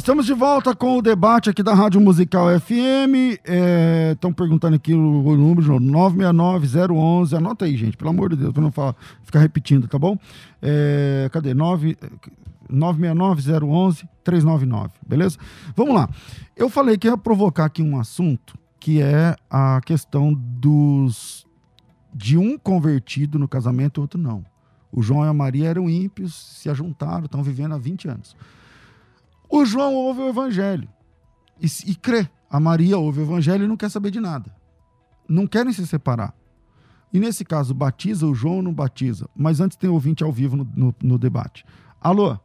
[0.00, 3.36] Estamos de volta com o debate aqui da Rádio Musical FM.
[4.10, 7.36] Estão é, perguntando aqui o, o número 969-011.
[7.36, 10.16] Anota aí, gente, pelo amor de Deus, para não falar, ficar repetindo, tá bom?
[10.62, 11.52] É, cadê?
[11.52, 11.98] 9.
[12.72, 15.36] 969-011-399, beleza?
[15.76, 16.08] Vamos lá.
[16.56, 21.46] Eu falei que ia provocar aqui um assunto que é a questão dos
[22.14, 24.46] de um convertido no casamento outro não.
[24.90, 28.34] O João e a Maria eram ímpios, se ajuntaram, estão vivendo há 20 anos.
[29.50, 30.88] O João ouve o evangelho
[31.60, 32.28] e, e crê.
[32.48, 34.54] A Maria ouve o evangelho e não quer saber de nada.
[35.28, 36.34] Não querem se separar.
[37.12, 39.28] E nesse caso, batiza o João ou não batiza?
[39.34, 41.64] Mas antes tem ouvinte ao vivo no, no, no debate.
[42.00, 42.38] Alô?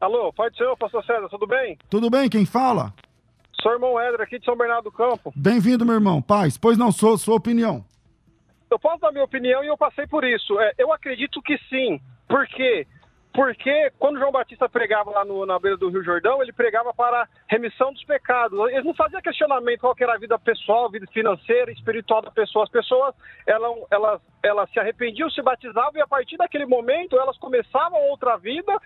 [0.00, 1.78] Alô, do Senhor, pastor César, tudo bem?
[1.88, 2.92] Tudo bem, quem fala?
[3.60, 5.32] Sou irmão Éder, aqui de São Bernardo do Campo.
[5.36, 6.22] Bem-vindo, meu irmão.
[6.22, 7.84] Paz, pois não, sou sua opinião.
[8.70, 10.58] Eu posso dar minha opinião e eu passei por isso.
[10.58, 12.00] É, eu acredito que sim.
[12.28, 12.86] Por quê?
[13.32, 17.28] Porque quando João Batista pregava lá no, na beira do Rio Jordão, ele pregava para
[17.48, 18.58] remissão dos pecados.
[18.70, 22.64] Ele não fazia questionamento qual era a vida pessoal, vida financeira, espiritual da pessoa.
[22.64, 23.14] As pessoas,
[23.46, 28.36] elas, elas, elas se arrependiam, se batizavam e a partir daquele momento elas começavam outra
[28.36, 28.76] vida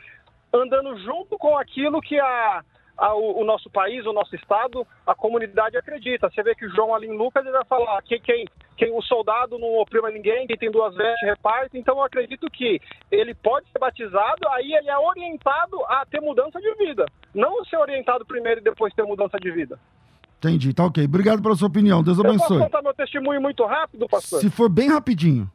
[0.52, 2.62] andando junto com aquilo que a,
[2.96, 6.30] a, o, o, nosso país, o nosso estado, a comunidade acredita.
[6.30, 9.80] Você vê que João ali em Lucas vai falar que quem, quem o soldado não
[9.80, 11.76] oprima ninguém, quem tem duas vestes reparte.
[11.76, 12.80] Então eu acredito que
[13.10, 17.06] ele pode ser batizado, aí ele é orientado a ter mudança de vida.
[17.34, 19.78] Não ser orientado primeiro e depois ter mudança de vida.
[20.38, 21.02] Entendi, tá ok.
[21.04, 22.02] Obrigado pela sua opinião.
[22.02, 22.42] Deus abençoe.
[22.42, 24.40] Eu posso contar meu testemunho muito rápido, pastor?
[24.40, 25.50] Se for bem rapidinho.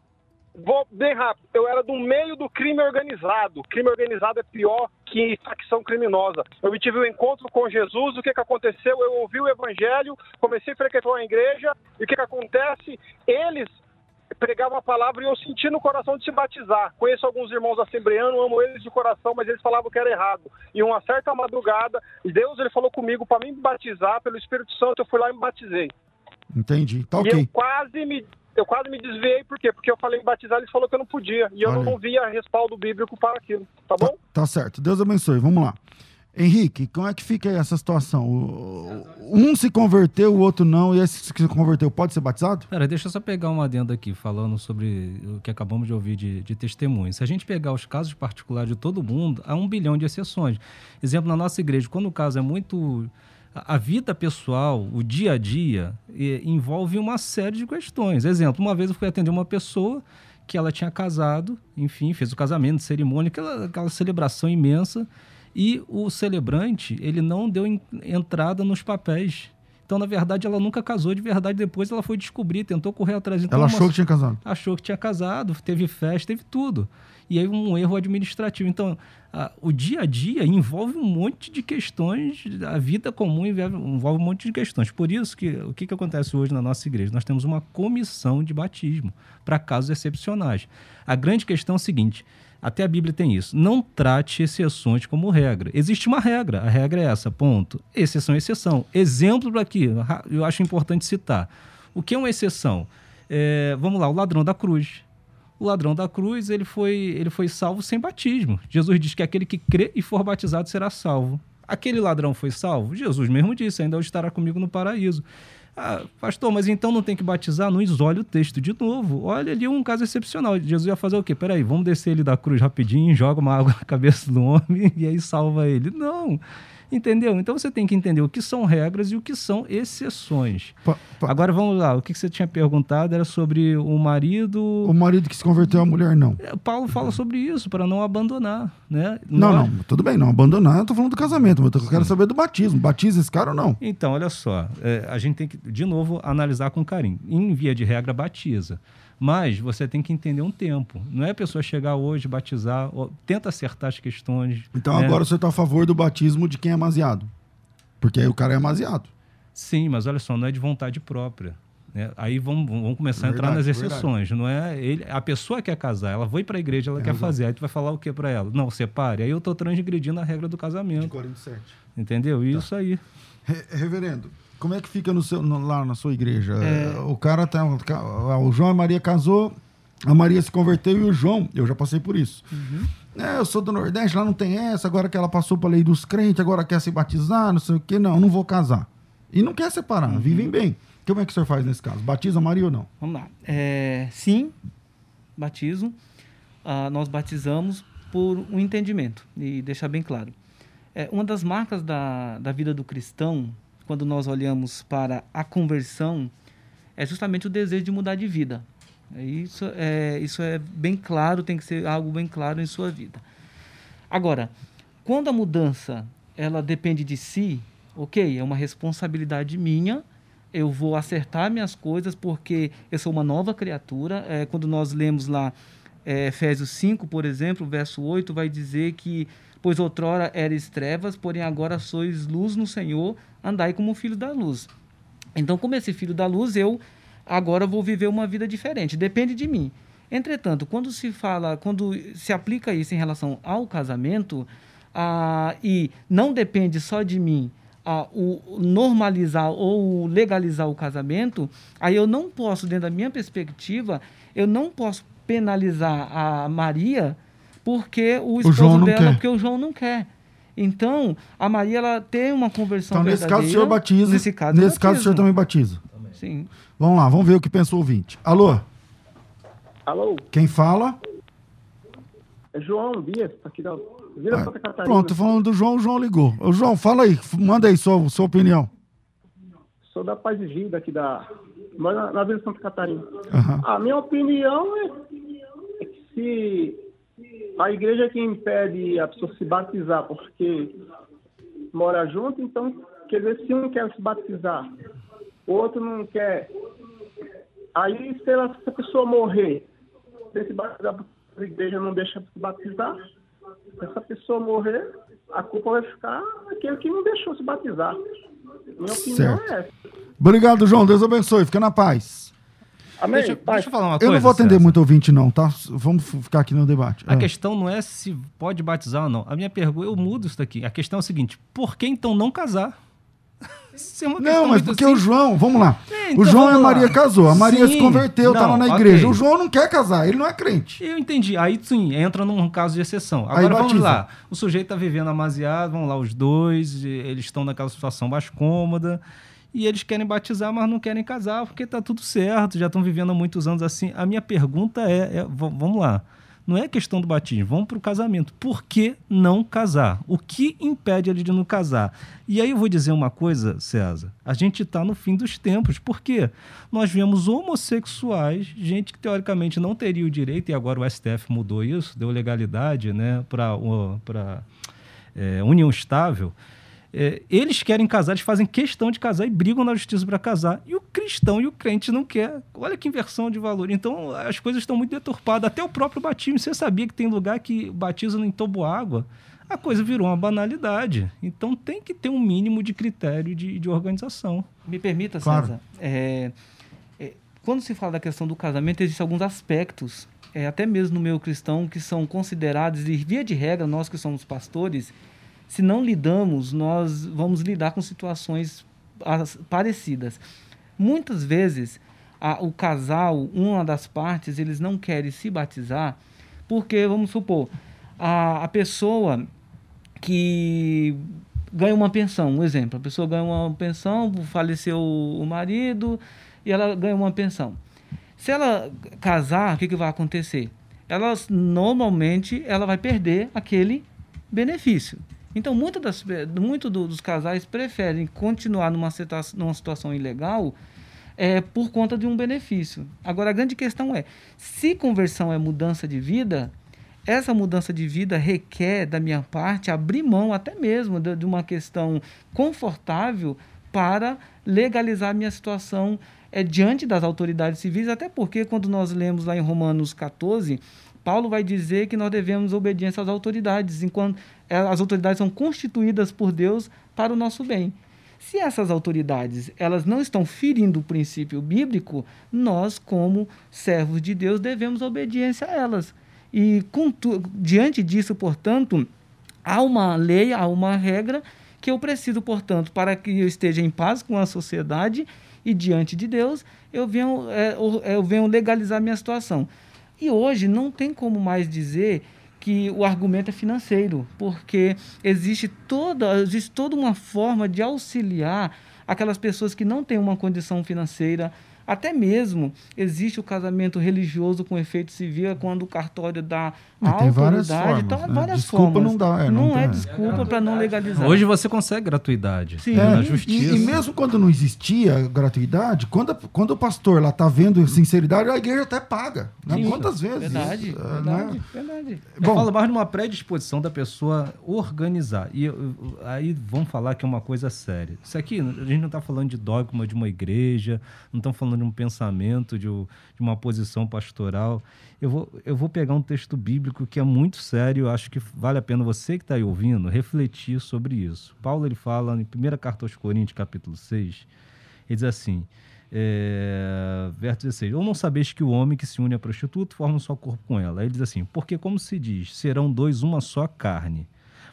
[0.66, 1.48] Vou bem rápido.
[1.54, 3.62] Eu era do meio do crime organizado.
[3.64, 6.44] Crime organizado é pior que facção criminosa.
[6.62, 8.18] Eu tive um encontro com Jesus.
[8.18, 8.98] O que, que aconteceu?
[9.02, 11.76] Eu ouvi o evangelho, comecei a frequentar a igreja.
[12.00, 13.00] E o que, que acontece?
[13.28, 13.70] Eles
[14.40, 16.94] pregavam a palavra e eu senti no coração de se batizar.
[16.98, 20.50] Conheço alguns irmãos assembleanos, amo eles de coração, mas eles falavam que era errado.
[20.74, 25.00] E uma certa madrugada, Deus ele falou comigo para me batizar pelo Espírito Santo.
[25.02, 25.90] Eu fui lá e me batizei.
[26.56, 27.06] Entendi.
[27.06, 27.32] Tá ok.
[27.32, 28.26] E eu quase me
[28.60, 29.72] eu quase me desviei, por quê?
[29.72, 31.50] Porque eu falei em batizar, eles falou que eu não podia.
[31.54, 33.68] E eu não, não via respaldo bíblico para aquilo.
[33.88, 34.18] Tá, tá bom?
[34.34, 34.82] Tá, certo.
[34.82, 35.40] Deus abençoe.
[35.40, 35.74] Vamos lá.
[36.38, 38.26] Henrique, como é que fica aí essa situação?
[38.26, 42.68] O, um se converteu, o outro não, e esse que se converteu pode ser batizado?
[42.68, 46.16] Cara, deixa eu só pegar uma adenda aqui, falando sobre o que acabamos de ouvir
[46.16, 47.18] de, de testemunhos.
[47.18, 50.58] Se a gente pegar os casos particulares de todo mundo, há um bilhão de exceções.
[51.04, 53.10] Exemplo, na nossa igreja, quando o caso é muito
[53.66, 55.94] a vida pessoal, o dia a dia,
[56.44, 58.26] envolve uma série de questões.
[58.26, 60.04] Exemplo, uma vez eu fui atender uma pessoa
[60.48, 65.08] que ela tinha casado, enfim, fez o casamento, cerimônia, aquela, aquela celebração imensa,
[65.56, 67.66] e o celebrante, ele não deu
[68.04, 69.52] entrada nos papéis
[69.90, 71.58] Então, na verdade, ela nunca casou de verdade.
[71.58, 73.44] Depois ela foi descobrir, tentou correr atrás.
[73.44, 74.38] Então, Ela uma- achou que tinha casado.
[74.46, 76.88] achou que tinha casado, teve festa, teve tudo.
[77.28, 78.70] E aí um erro administrativo.
[78.70, 78.96] Então,
[79.34, 84.22] a- o dia a dia envolve um monte de questões, a vida comum envolve, envolve
[84.22, 84.92] um monte de questões.
[84.92, 87.12] Por isso que o que, que acontece hoje na nossa igreja?
[87.12, 89.12] Nós temos uma comissão de batismo
[89.44, 90.68] para casos excepcionais.
[91.08, 92.24] A grande questão é o seguinte.
[92.62, 93.56] Até a Bíblia tem isso.
[93.56, 95.72] Não trate exceções como regra.
[95.74, 96.62] Existe uma regra.
[96.62, 97.82] A regra é essa, ponto.
[97.96, 98.86] Exceção é exceção.
[98.94, 99.90] Exemplo para aqui,
[100.30, 101.50] eu acho importante citar.
[101.94, 102.86] O que é uma exceção?
[103.30, 105.04] É, vamos lá, o ladrão da cruz.
[105.60, 108.60] O ladrão da cruz, ele foi, ele foi salvo sem batismo.
[108.70, 111.40] Jesus diz que aquele que crê e for batizado será salvo.
[111.68, 112.96] Aquele ladrão foi salvo?
[112.96, 115.24] Jesus mesmo disse, ainda estará comigo no paraíso.
[115.82, 117.72] Ah, pastor, mas então não tem que batizar?
[117.72, 119.24] Não isole o texto de novo.
[119.24, 120.60] Olha ali um caso excepcional.
[120.60, 121.34] Jesus ia fazer o quê?
[121.34, 125.08] Peraí, vamos descer ele da cruz rapidinho, joga uma água na cabeça do homem e
[125.08, 125.90] aí salva ele.
[125.90, 126.38] Não.
[126.92, 127.40] Entendeu?
[127.40, 130.74] Então você tem que entender o que são regras e o que são exceções.
[130.84, 134.62] Pa- pa- Agora vamos lá, o que você tinha perguntado era sobre o marido.
[134.88, 136.36] O marido que se converteu, a mulher não.
[136.40, 138.74] É, Paulo fala sobre isso, para não abandonar.
[138.90, 139.20] Né?
[139.30, 142.06] Não, Nós- não, tudo bem, não abandonar, eu tô falando do casamento, mas eu quero
[142.06, 142.80] saber do batismo.
[142.80, 143.78] Batiza esse cara ou não?
[143.80, 147.20] Então, olha só, é, a gente tem que, de novo, analisar com carinho.
[147.28, 148.80] Em via de regra, batiza.
[149.20, 151.02] Mas você tem que entender um tempo.
[151.12, 152.90] Não é a pessoa chegar hoje, batizar,
[153.26, 154.64] tenta acertar as questões.
[154.74, 155.06] Então né?
[155.06, 157.30] agora você tá a favor do batismo de quem é amaziado.
[158.00, 159.10] Porque aí o cara é amaziado.
[159.54, 161.54] Sim, mas olha só, não é de vontade própria.
[161.94, 162.12] né?
[162.16, 164.32] Aí vamos, vamos começar a entrar nas Verdade, exceções.
[164.32, 167.20] Não é ele, a pessoa quer casar, ela foi para a igreja, ela Tem quer
[167.20, 167.46] fazer.
[167.48, 168.50] Aí tu vai falar o que para ela?
[168.54, 169.22] Não, separe.
[169.24, 171.10] Aí eu estou transgredindo a regra do casamento.
[171.10, 171.60] Coríntios 7.
[171.98, 172.42] Entendeu?
[172.42, 172.98] Isso aí.
[173.44, 176.54] Re- reverendo, como é que fica no seu, no- lá na sua igreja?
[176.56, 177.00] É.
[177.00, 177.64] O cara tá.
[177.66, 179.54] O João e a Maria casou,
[180.06, 182.44] a Maria se converteu e o João, eu já passei por isso.
[182.52, 182.86] Uhum.
[183.24, 185.84] É, eu sou do Nordeste, lá não tem essa, agora que ela passou pra lei
[185.84, 187.98] dos crentes, agora quer se batizar, não sei o quê.
[188.00, 188.88] Não, não vou casar.
[189.34, 190.20] E não quer separar, Uhum.
[190.20, 190.76] vivem bem.
[191.06, 192.00] Como é que o senhor faz nesse caso?
[192.00, 192.86] Batiza a Maria ou não?
[193.02, 193.28] Vamos lá.
[193.44, 194.52] É, sim,
[195.38, 195.94] batismo.
[196.64, 200.32] Ah, nós batizamos por um entendimento, e deixar bem claro.
[200.94, 203.50] É, uma das marcas da, da vida do cristão,
[203.90, 206.30] quando nós olhamos para a conversão,
[206.96, 208.64] é justamente o desejo de mudar de vida.
[209.16, 212.92] É Isso é, isso é bem claro, tem que ser algo bem claro em sua
[212.92, 213.20] vida.
[214.08, 214.48] Agora,
[215.04, 216.06] quando a mudança
[216.38, 217.60] ela depende de si,
[217.96, 220.04] ok, é uma responsabilidade minha.
[220.54, 224.24] Eu vou acertar minhas coisas porque eu sou uma nova criatura.
[224.30, 225.52] É, quando nós lemos lá
[226.06, 229.28] é, Efésios 5, por exemplo, verso 8, vai dizer que
[229.62, 234.68] pois outrora eres trevas, porém agora sois luz no Senhor, andai como filho da luz.
[235.36, 236.80] Então, como esse filho da luz, eu
[237.26, 238.98] agora vou viver uma vida diferente.
[238.98, 239.72] Depende de mim.
[240.12, 244.48] Entretanto, quando se fala, quando se aplica isso em relação ao casamento,
[244.94, 247.52] ah, e não depende só de mim
[247.86, 254.02] ah, o normalizar ou legalizar o casamento, aí eu não posso, dentro da minha perspectiva,
[254.36, 257.16] eu não posso penalizar a Maria
[257.78, 259.12] porque o esposo João não dela, quer.
[259.14, 260.08] porque o João não quer.
[260.58, 264.12] Então, a Maria ela tem uma conversão Então, nesse caso, o senhor batiza.
[264.12, 265.80] Nesse caso, nesse caso, o senhor também batiza.
[266.14, 266.48] Sim.
[266.78, 268.18] Vamos lá, vamos ver o que pensa o ouvinte.
[268.24, 268.60] Alô,
[269.86, 271.00] Alô, quem fala?
[272.54, 273.76] é João Dias, aqui da
[274.18, 274.94] Vila Ah, Santa Catarina.
[274.94, 276.34] Pronto, falando do João, o João ligou.
[276.40, 278.70] Ô, João, fala aí, manda aí sua, sua opinião.
[279.94, 281.26] Sou da Paz e Vida aqui da.
[281.78, 283.02] Na, na Vila Santa Catarina.
[283.34, 283.62] Aham.
[283.64, 284.92] A minha opinião é
[285.82, 286.76] é que se
[287.60, 290.76] a igreja é que impede a pessoa se batizar porque
[291.74, 292.74] mora junto, então
[293.10, 294.72] quer dizer, se um quer se batizar,
[295.46, 296.50] o outro não quer.
[297.76, 299.66] Aí se, ela, se a pessoa morrer,
[300.32, 301.04] sem se batizar,
[301.38, 302.96] a igreja não deixa se batizar,
[303.78, 304.90] se essa pessoa morrer,
[305.34, 307.96] a culpa vai ficar aquele que não deixou se batizar.
[307.96, 309.52] Minha opinião Certo.
[309.52, 309.70] é essa.
[310.20, 310.86] Obrigado, João.
[310.86, 311.46] Deus abençoe.
[311.46, 312.34] Fica na paz.
[313.02, 313.22] Amém?
[313.24, 314.14] Deixa, deixa eu falar uma Eu coisa.
[314.14, 314.64] não vou atender César.
[314.64, 315.54] muito ouvinte, não, tá?
[315.70, 317.06] Vamos ficar aqui no debate.
[317.08, 317.18] A Ah.
[317.18, 319.26] questão não é se pode batizar ou não.
[319.28, 320.66] A minha pergunta, eu mudo isso daqui.
[320.66, 322.78] A questão é o seguinte: por que então não casar?
[324.02, 325.02] É Não, mas porque simples.
[325.02, 325.78] o João, vamos lá.
[325.90, 326.74] É, o então João e a vamos lá.
[326.74, 327.30] Maria casou.
[327.30, 327.74] A Maria Sim.
[327.74, 329.08] se converteu, tá Não, lá na igreja.
[329.08, 330.84] O João não quer casar, ele não é crente.
[330.84, 331.38] Eu entendi.
[331.38, 333.22] Aí sim, entra num caso de exceção.
[333.30, 333.88] Aí Agora vamos batiza.
[333.90, 334.08] lá.
[334.30, 339.00] O sujeito está vivendo amasiado, vamos lá, os dois, eles estão naquela situação mais cômoda.
[339.54, 343.12] E eles querem batizar, mas não querem casar, porque tá tudo certo, já estão vivendo
[343.12, 343.92] há muitos anos assim.
[343.96, 346.04] A minha pergunta é, é, vamos lá.
[346.50, 348.34] Não é questão do batismo, vamos para o casamento.
[348.40, 350.02] Por que não casar?
[350.08, 351.94] O que impede ele de não casar?
[352.28, 354.12] E aí eu vou dizer uma coisa, César.
[354.26, 355.78] A gente está no fim dos tempos.
[355.78, 356.28] Por quê?
[356.72, 361.64] Nós vemos homossexuais, gente que teoricamente não teria o direito, e agora o STF mudou
[361.64, 364.42] isso, deu legalidade né, para
[365.16, 366.34] é, união estável.
[366.92, 370.62] É, eles querem casar, eles fazem questão de casar e brigam na justiça para casar.
[370.66, 372.42] E o cristão e o crente não quer.
[372.54, 373.70] Olha que inversão de valor.
[373.70, 375.48] Então as coisas estão muito deturpadas.
[375.48, 376.40] Até o próprio batismo.
[376.40, 378.34] Você sabia que tem lugar que batizam em
[378.66, 379.06] água?
[379.48, 381.12] A coisa virou uma banalidade.
[381.22, 384.44] Então tem que ter um mínimo de critério de, de organização.
[384.68, 385.46] Me permita, claro.
[385.46, 385.62] César.
[385.80, 386.32] É,
[387.00, 387.14] é,
[387.44, 391.20] quando se fala da questão do casamento, existem alguns aspectos, é, até mesmo no meio
[391.20, 394.94] cristão, que são considerados, e via de regra, nós que somos pastores,
[395.50, 398.64] se não lidamos, nós vamos lidar com situações
[399.50, 400.20] parecidas.
[400.78, 401.82] Muitas vezes,
[402.22, 405.98] a, o casal, uma das partes, eles não querem se batizar
[406.48, 407.50] porque, vamos supor,
[407.98, 409.26] a, a pessoa
[410.00, 410.96] que
[411.52, 416.00] ganha uma pensão, um exemplo, a pessoa ganha uma pensão, faleceu o marido
[416.46, 417.58] e ela ganha uma pensão.
[418.16, 418.72] Se ela
[419.02, 420.52] casar, o que, que vai acontecer?
[420.88, 423.84] Ela normalmente ela vai perder aquele
[424.32, 425.00] benefício.
[425.36, 426.04] Então, muito, das,
[426.40, 430.56] muito do, dos casais preferem continuar numa, situação, numa situação ilegal
[431.16, 432.88] é, por conta de um benefício.
[433.04, 434.06] Agora, a grande questão é:
[434.38, 436.52] se conversão é mudança de vida,
[437.06, 441.44] essa mudança de vida requer, da minha parte, abrir mão até mesmo de, de uma
[441.44, 442.02] questão
[442.34, 443.38] confortável
[443.72, 446.00] para legalizar minha situação
[446.32, 450.60] é, diante das autoridades civis, até porque, quando nós lemos lá em Romanos 14,
[451.10, 454.16] Paulo vai dizer que nós devemos obediência às autoridades, enquanto
[454.48, 457.74] é, as autoridades são constituídas por Deus para o nosso bem.
[458.20, 464.40] Se essas autoridades elas não estão ferindo o princípio bíblico, nós, como servos de Deus,
[464.40, 465.96] devemos obediência a elas.
[466.32, 466.64] E
[467.34, 468.88] diante disso, portanto,
[469.44, 471.24] há uma lei, há uma regra
[471.60, 475.08] que eu preciso, portanto, para que eu esteja em paz com a sociedade
[475.44, 477.56] e diante de Deus, eu venho, é,
[477.96, 479.48] eu venho legalizar minha situação.
[480.02, 482.04] E hoje não tem como mais dizer
[482.40, 488.56] que o argumento é financeiro, porque existe toda, existe toda uma forma de auxiliar
[488.88, 491.32] aquelas pessoas que não têm uma condição financeira,
[491.68, 496.94] até mesmo existe o casamento religioso com efeito civil, é quando o cartório dá a
[496.94, 498.14] tem várias formas, então, né?
[498.14, 498.84] várias desculpa formas.
[498.84, 499.26] não dá.
[499.26, 501.06] É, não, não é desculpa para não legalizar.
[501.06, 502.80] Hoje você consegue gratuidade Sim.
[502.80, 503.54] É, na justiça.
[503.54, 508.30] E, e, mesmo quando não existia gratuidade, quando, quando o pastor lá está vendo sinceridade,
[508.30, 509.30] a igreja até paga.
[509.46, 509.62] Né?
[509.68, 510.32] Quantas vezes?
[510.32, 511.44] Verdade, isso, verdade, né?
[511.54, 512.00] verdade.
[512.20, 515.30] Bom, fala mais de uma predisposição da pessoa organizar.
[515.34, 515.52] E
[516.06, 517.98] aí vamos falar que é uma coisa séria.
[518.02, 520.80] Isso aqui, a gente não está falando de dogma de uma igreja,
[521.12, 524.62] não estamos falando de um pensamento, de, de uma posição pastoral.
[525.02, 528.58] Eu vou, eu vou pegar um texto bíblico que é muito sério, acho que vale
[528.58, 531.36] a pena você que está aí ouvindo refletir sobre isso.
[531.42, 534.28] Paulo ele fala em 1 Carta aos Coríntios, capítulo 6,
[534.90, 535.46] ele diz assim,
[535.92, 539.96] é, verso 16: Ou não sabeis que o homem que se une à prostituta forma
[539.96, 540.82] um só corpo com ela?
[540.82, 544.08] Aí ele diz assim: Porque, como se diz, serão dois uma só carne.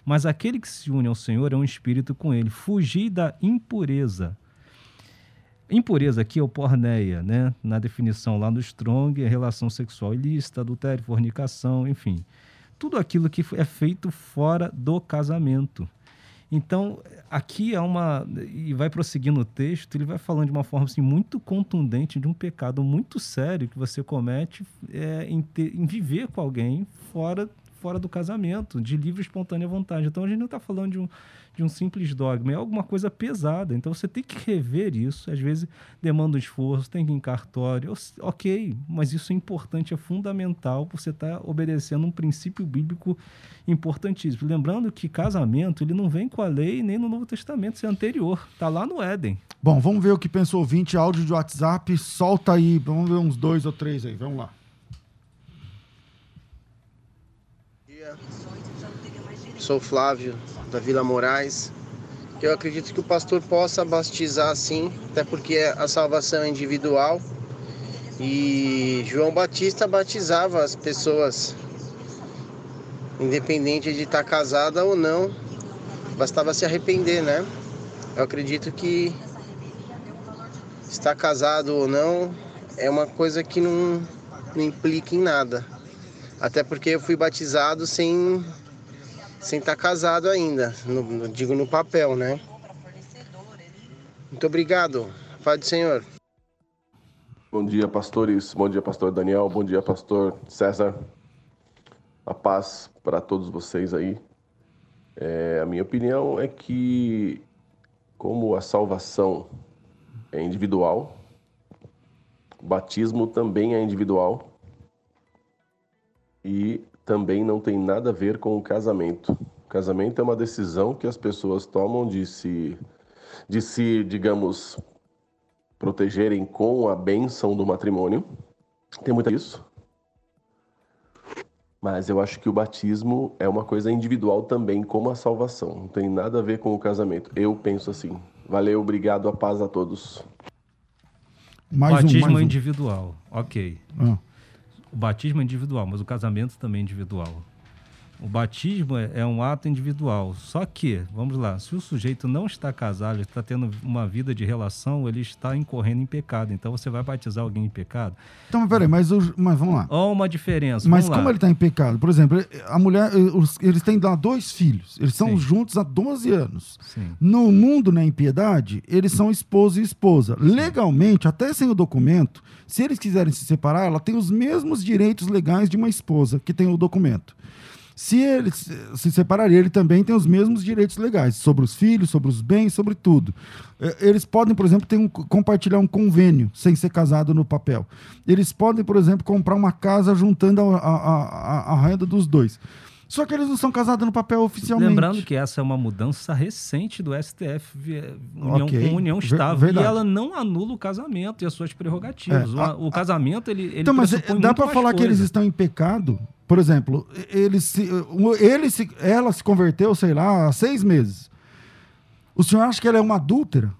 [0.05, 2.49] Mas aquele que se une ao Senhor é um espírito com ele.
[2.49, 4.37] Fugir da impureza.
[5.71, 7.53] Impureza aqui é o porneia, né?
[7.62, 12.25] Na definição lá no Strong, é relação sexual ilícita, adultério, fornicação, enfim.
[12.79, 15.89] Tudo aquilo que é feito fora do casamento.
[16.53, 18.25] Então, aqui é uma.
[18.55, 22.29] E vai prosseguindo o texto, ele vai falando de uma forma assim, muito contundente de
[22.29, 27.49] um pecado muito sério que você comete é, em, ter, em viver com alguém fora
[27.81, 30.07] fora do casamento, de livre e espontânea vontade.
[30.07, 31.09] Então a gente não está falando de um,
[31.57, 33.75] de um simples dogma, é alguma coisa pesada.
[33.75, 35.31] Então você tem que rever isso.
[35.31, 35.67] Às vezes
[36.03, 37.95] demanda um esforço, tem que ir em cartório.
[38.21, 43.17] Ok, mas isso é importante, é fundamental, você está obedecendo um princípio bíblico
[43.67, 44.49] importantíssimo.
[44.49, 47.89] Lembrando que casamento ele não vem com a lei nem no Novo Testamento, isso é
[47.89, 48.47] anterior.
[48.53, 49.39] Está lá no Éden.
[49.63, 51.97] Bom, vamos ver o que pensou o ouvinte, áudio de WhatsApp.
[51.97, 54.15] Solta aí, vamos ver uns dois ou três aí.
[54.15, 54.51] Vamos lá.
[59.59, 60.37] Sou Flávio,
[60.71, 61.73] da Vila Moraes.
[62.43, 67.21] Eu acredito que o pastor possa batizar sim, até porque a salvação é individual.
[68.21, 71.55] E João Batista batizava as pessoas,
[73.21, 75.31] independente de estar casada ou não,
[76.17, 77.45] bastava se arrepender, né?
[78.17, 79.14] Eu acredito que
[80.91, 82.35] estar casado ou não
[82.79, 84.03] é uma coisa que não,
[84.55, 85.64] não implica em nada.
[86.41, 88.45] Até porque eu fui batizado sem
[89.47, 92.41] sem estar tá casado ainda, no, digo no papel, né?
[94.29, 95.07] Muito obrigado.
[95.45, 96.05] Pai do Senhor.
[97.53, 98.53] Bom dia, pastores.
[98.53, 99.49] Bom dia, pastor Daniel.
[99.49, 100.99] Bom dia, pastor César.
[102.27, 104.19] A paz para todos vocês aí.
[105.15, 107.41] É, a minha opinião é que,
[108.19, 109.47] como a salvação
[110.33, 111.17] é individual,
[112.61, 114.51] o batismo também é individual
[116.45, 119.39] e também não tem nada a ver com o casamento.
[119.69, 122.77] Casamento é uma decisão que as pessoas tomam de se,
[123.49, 124.77] de se, digamos,
[125.79, 128.25] protegerem com a bênção do matrimônio.
[129.05, 129.65] Tem muito isso.
[131.81, 135.77] Mas eu acho que o batismo é uma coisa individual também, como a salvação.
[135.77, 137.31] Não tem nada a ver com o casamento.
[137.37, 138.19] Eu penso assim.
[138.49, 140.25] Valeu, obrigado, a paz a todos.
[141.71, 142.45] Mais batismo um, mais um.
[142.45, 143.79] individual, ok.
[144.01, 144.19] Ah.
[144.97, 147.45] Batismo é individual, mas o casamento também é individual.
[148.21, 150.35] O batismo é, é um ato individual.
[150.35, 154.45] Só que, vamos lá, se o sujeito não está casado, está tendo uma vida de
[154.45, 156.53] relação, ele está incorrendo em pecado.
[156.53, 158.17] Então você vai batizar alguém em pecado.
[158.49, 159.87] Então, peraí, mas, mas vamos lá.
[159.91, 160.89] Há uma diferença.
[160.89, 161.99] Mas como ele está em pecado?
[161.99, 163.11] Por exemplo, a mulher,
[163.61, 164.97] eles têm lá dois filhos.
[164.99, 165.39] Eles são Sim.
[165.39, 166.79] juntos há 12 anos.
[166.83, 167.11] Sim.
[167.21, 170.37] No mundo, na impiedade, eles são esposo e esposa.
[170.41, 170.55] Sim.
[170.55, 175.29] Legalmente, até sem o documento, se eles quiserem se separar, ela tem os mesmos direitos
[175.29, 177.37] legais de uma esposa que tem o documento.
[177.97, 182.29] Se ele se separaria, ele também tem os mesmos direitos legais sobre os filhos, sobre
[182.29, 183.35] os bens, sobre tudo.
[183.81, 187.87] É, eles podem, por exemplo, ter um, compartilhar um convênio sem ser casado no papel.
[188.29, 192.61] Eles podem, por exemplo, comprar uma casa juntando a, a, a, a renda dos dois.
[193.09, 194.91] Só que eles não são casados no papel oficialmente.
[194.91, 198.91] Lembrando que essa é uma mudança recente do STF, união, okay.
[198.91, 199.87] com união estável, Verdade.
[199.87, 202.53] e ela não anula o casamento e as suas prerrogativas.
[202.53, 204.97] É, o, o, casamento, ele, ele Então, mas dá para falar coisa.
[204.97, 207.89] que eles estão em pecado por exemplo, ele se,
[208.39, 211.31] ele se, ela se converteu, sei lá, há seis meses.
[212.35, 213.73] O senhor acha que ela é uma adúltera?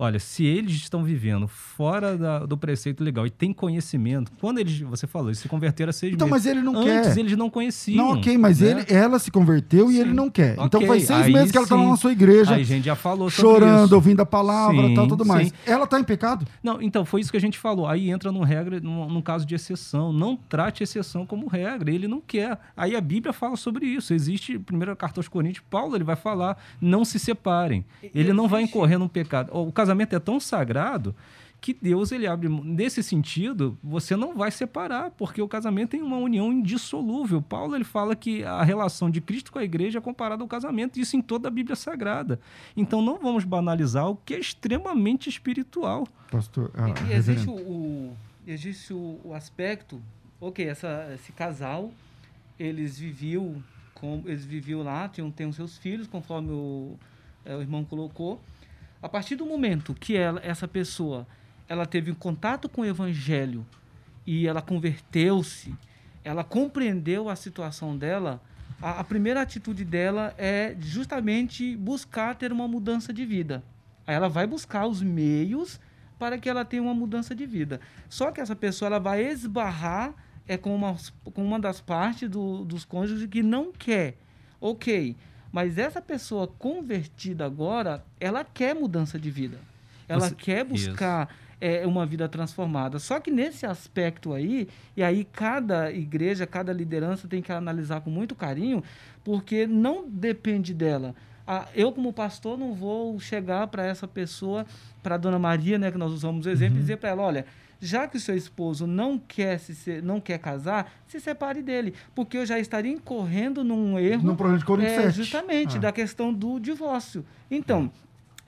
[0.00, 4.78] Olha, se eles estão vivendo fora da, do preceito legal e têm conhecimento, quando eles,
[4.78, 6.46] você falou, eles se converteram a seis então, meses.
[6.46, 7.20] Então, mas ele não Antes, quer.
[7.20, 7.96] eles não conheciam.
[7.96, 8.70] Não, ok, mas né?
[8.70, 9.94] ele, ela se converteu sim.
[9.94, 10.52] e ele não quer.
[10.52, 10.66] Okay.
[10.66, 12.54] Então faz seis aí meses que ela está na sua igreja.
[12.54, 13.94] Aí a gente já falou Chorando, isso.
[13.96, 15.30] ouvindo a palavra e tal, tudo sim.
[15.30, 15.52] mais.
[15.66, 16.46] Ela está em pecado?
[16.62, 17.88] Não, então foi isso que a gente falou.
[17.88, 20.12] Aí entra num regra, num, num caso de exceção.
[20.12, 21.90] Não trate exceção como regra.
[21.90, 22.56] Ele não quer.
[22.76, 24.14] Aí a Bíblia fala sobre isso.
[24.14, 27.84] Existe, primeira carta aos Coríntios, Paulo ele vai falar, não se separem.
[28.14, 29.50] Ele não vai incorrer num pecado.
[29.52, 31.14] O casamento é tão sagrado
[31.60, 36.16] que Deus ele abre nesse sentido você não vai separar porque o casamento tem uma
[36.16, 37.42] união indissolúvel.
[37.42, 41.00] Paulo ele fala que a relação de Cristo com a igreja é comparada ao casamento
[41.00, 42.38] isso em toda a Bíblia Sagrada.
[42.76, 46.06] Então não vamos banalizar o que é extremamente espiritual.
[46.30, 48.16] Pastor ah, e, existe o, o,
[48.46, 50.00] existe o, o, aspecto
[50.40, 51.90] ok essa, esse casal
[52.58, 53.62] eles viviam
[53.94, 56.96] com eles viviam lá tinham, tinham seus filhos conforme o,
[57.44, 58.40] é, o irmão colocou
[59.02, 61.26] a partir do momento que ela, essa pessoa
[61.68, 63.64] ela teve um contato com o evangelho
[64.26, 65.74] e ela converteu-se,
[66.24, 68.42] ela compreendeu a situação dela,
[68.80, 73.62] a, a, primeira atitude dela é justamente buscar ter uma mudança de vida.
[74.06, 75.80] Aí ela vai buscar os meios
[76.18, 77.80] para que ela tenha uma mudança de vida.
[78.08, 80.14] Só que essa pessoa ela vai esbarrar
[80.46, 84.16] é com uma, com uma das partes do, dos cônjuges que não quer.
[84.60, 85.14] Ok,
[85.58, 89.58] mas essa pessoa convertida agora, ela quer mudança de vida.
[90.08, 93.00] Ela Você, quer buscar é, uma vida transformada.
[93.00, 98.08] Só que nesse aspecto aí, e aí cada igreja, cada liderança tem que analisar com
[98.08, 98.84] muito carinho,
[99.24, 101.12] porque não depende dela.
[101.44, 104.64] Ah, eu, como pastor, não vou chegar para essa pessoa,
[105.02, 106.78] para a dona Maria, né, que nós usamos o exemplo, uhum.
[106.78, 107.44] e dizer para ela: olha
[107.80, 112.36] já que o seu esposo não quer se não quer casar, se separe dele, porque
[112.36, 115.80] eu já estaria incorrendo num erro, no problema de é, justamente ah.
[115.80, 117.24] da questão do divórcio.
[117.50, 117.90] Então,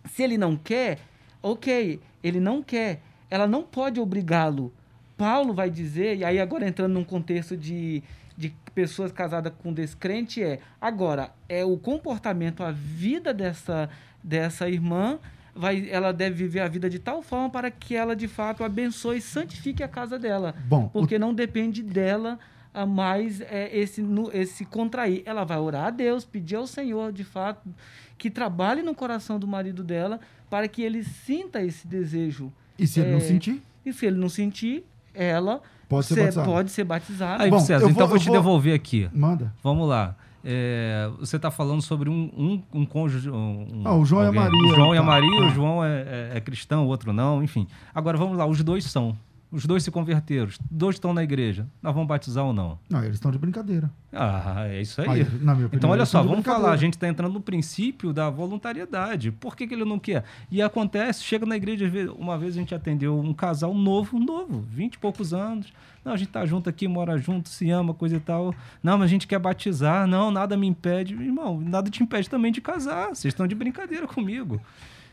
[0.04, 0.98] se ele não quer,
[1.42, 3.00] ok, ele não quer,
[3.30, 4.72] ela não pode obrigá-lo.
[5.16, 8.02] Paulo vai dizer, e aí agora entrando num contexto de,
[8.36, 13.88] de pessoas casadas com descrente, é agora é o comportamento, a vida dessa
[14.22, 15.18] dessa irmã
[15.54, 19.18] vai, ela deve viver a vida de tal forma para que ela de fato abençoe
[19.18, 20.54] e santifique a casa dela.
[20.66, 21.18] Bom, porque o...
[21.18, 22.38] não depende dela
[22.72, 25.22] a mais é, esse, no, esse contrair.
[25.24, 27.68] Ela vai orar a Deus, pedir ao Senhor, de fato,
[28.16, 32.52] que trabalhe no coração do marido dela para que ele sinta esse desejo.
[32.78, 33.62] E se é, ele não é, sentir?
[33.84, 34.84] E se ele não sentir,
[35.14, 36.46] ela pode ser, batizada.
[36.46, 37.44] Pode ser batizada.
[37.44, 38.36] Aí, Bom, César, então vou, vou te vou...
[38.36, 39.08] devolver aqui.
[39.12, 39.52] Manda.
[39.62, 40.16] Vamos lá.
[40.44, 43.30] É, você está falando sobre um, um, um cônjuge.
[43.30, 44.40] Um, ah, o João alguém.
[44.40, 44.60] e a Maria.
[44.60, 44.94] O João tá.
[44.94, 47.66] e a Maria, o João é, é, é, cristão, o outro não, enfim.
[47.94, 49.16] Agora vamos lá, os dois são.
[49.52, 51.66] Os dois se converteram, os dois estão na igreja.
[51.82, 52.78] Nós vamos batizar ou não?
[52.88, 53.90] Não, eles estão de brincadeira.
[54.12, 55.08] Ah, é isso aí.
[55.08, 56.70] aí opinião, então, olha só, vamos falar.
[56.70, 59.32] A gente está entrando no princípio da voluntariedade.
[59.32, 60.24] Por que, que ele não quer?
[60.52, 64.94] E acontece, chega na igreja, uma vez a gente atendeu um casal novo, novo, vinte
[64.94, 65.72] e poucos anos.
[66.04, 68.54] Não, a gente tá junto aqui, mora junto, se ama, coisa e tal.
[68.80, 70.06] Não, mas a gente quer batizar.
[70.06, 71.14] Não, nada me impede.
[71.14, 73.08] Irmão, nada te impede também de casar.
[73.08, 74.60] Vocês estão de brincadeira comigo.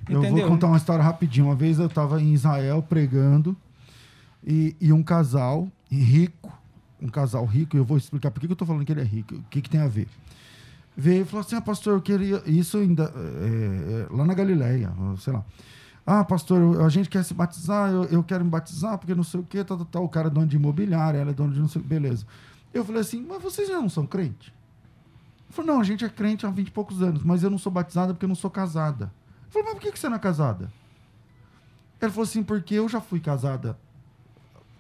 [0.07, 1.47] Eu vou contar uma história rapidinho.
[1.47, 3.57] Uma vez eu estava em Israel pregando
[4.47, 6.49] e, e um casal rico,
[7.01, 9.03] um casal rico, e eu vou explicar por que, eu estou falando que ele é
[9.03, 10.07] rico, o que, que tem a ver.
[10.95, 12.41] veio e falou assim: ah, pastor, eu queria.
[12.45, 13.11] Isso ainda.
[13.13, 14.89] É, lá na Galileia,
[15.19, 15.43] sei lá.
[16.05, 19.41] Ah, pastor, a gente quer se batizar, eu, eu quero me batizar, porque não sei
[19.41, 20.03] o quê, tal, tal, tal.
[20.05, 22.25] O cara é dono de imobiliária, ela é dono de não sei o que, beleza.
[22.73, 24.53] Eu falei assim, mas vocês já não são crente?
[25.47, 27.57] Ele falou, não, a gente é crente há 20 e poucos anos, mas eu não
[27.57, 29.11] sou batizada porque eu não sou casada.
[29.47, 30.71] Eu falei, mas por que, que você não é casada?
[32.01, 33.77] Ele falou assim, porque eu já fui casada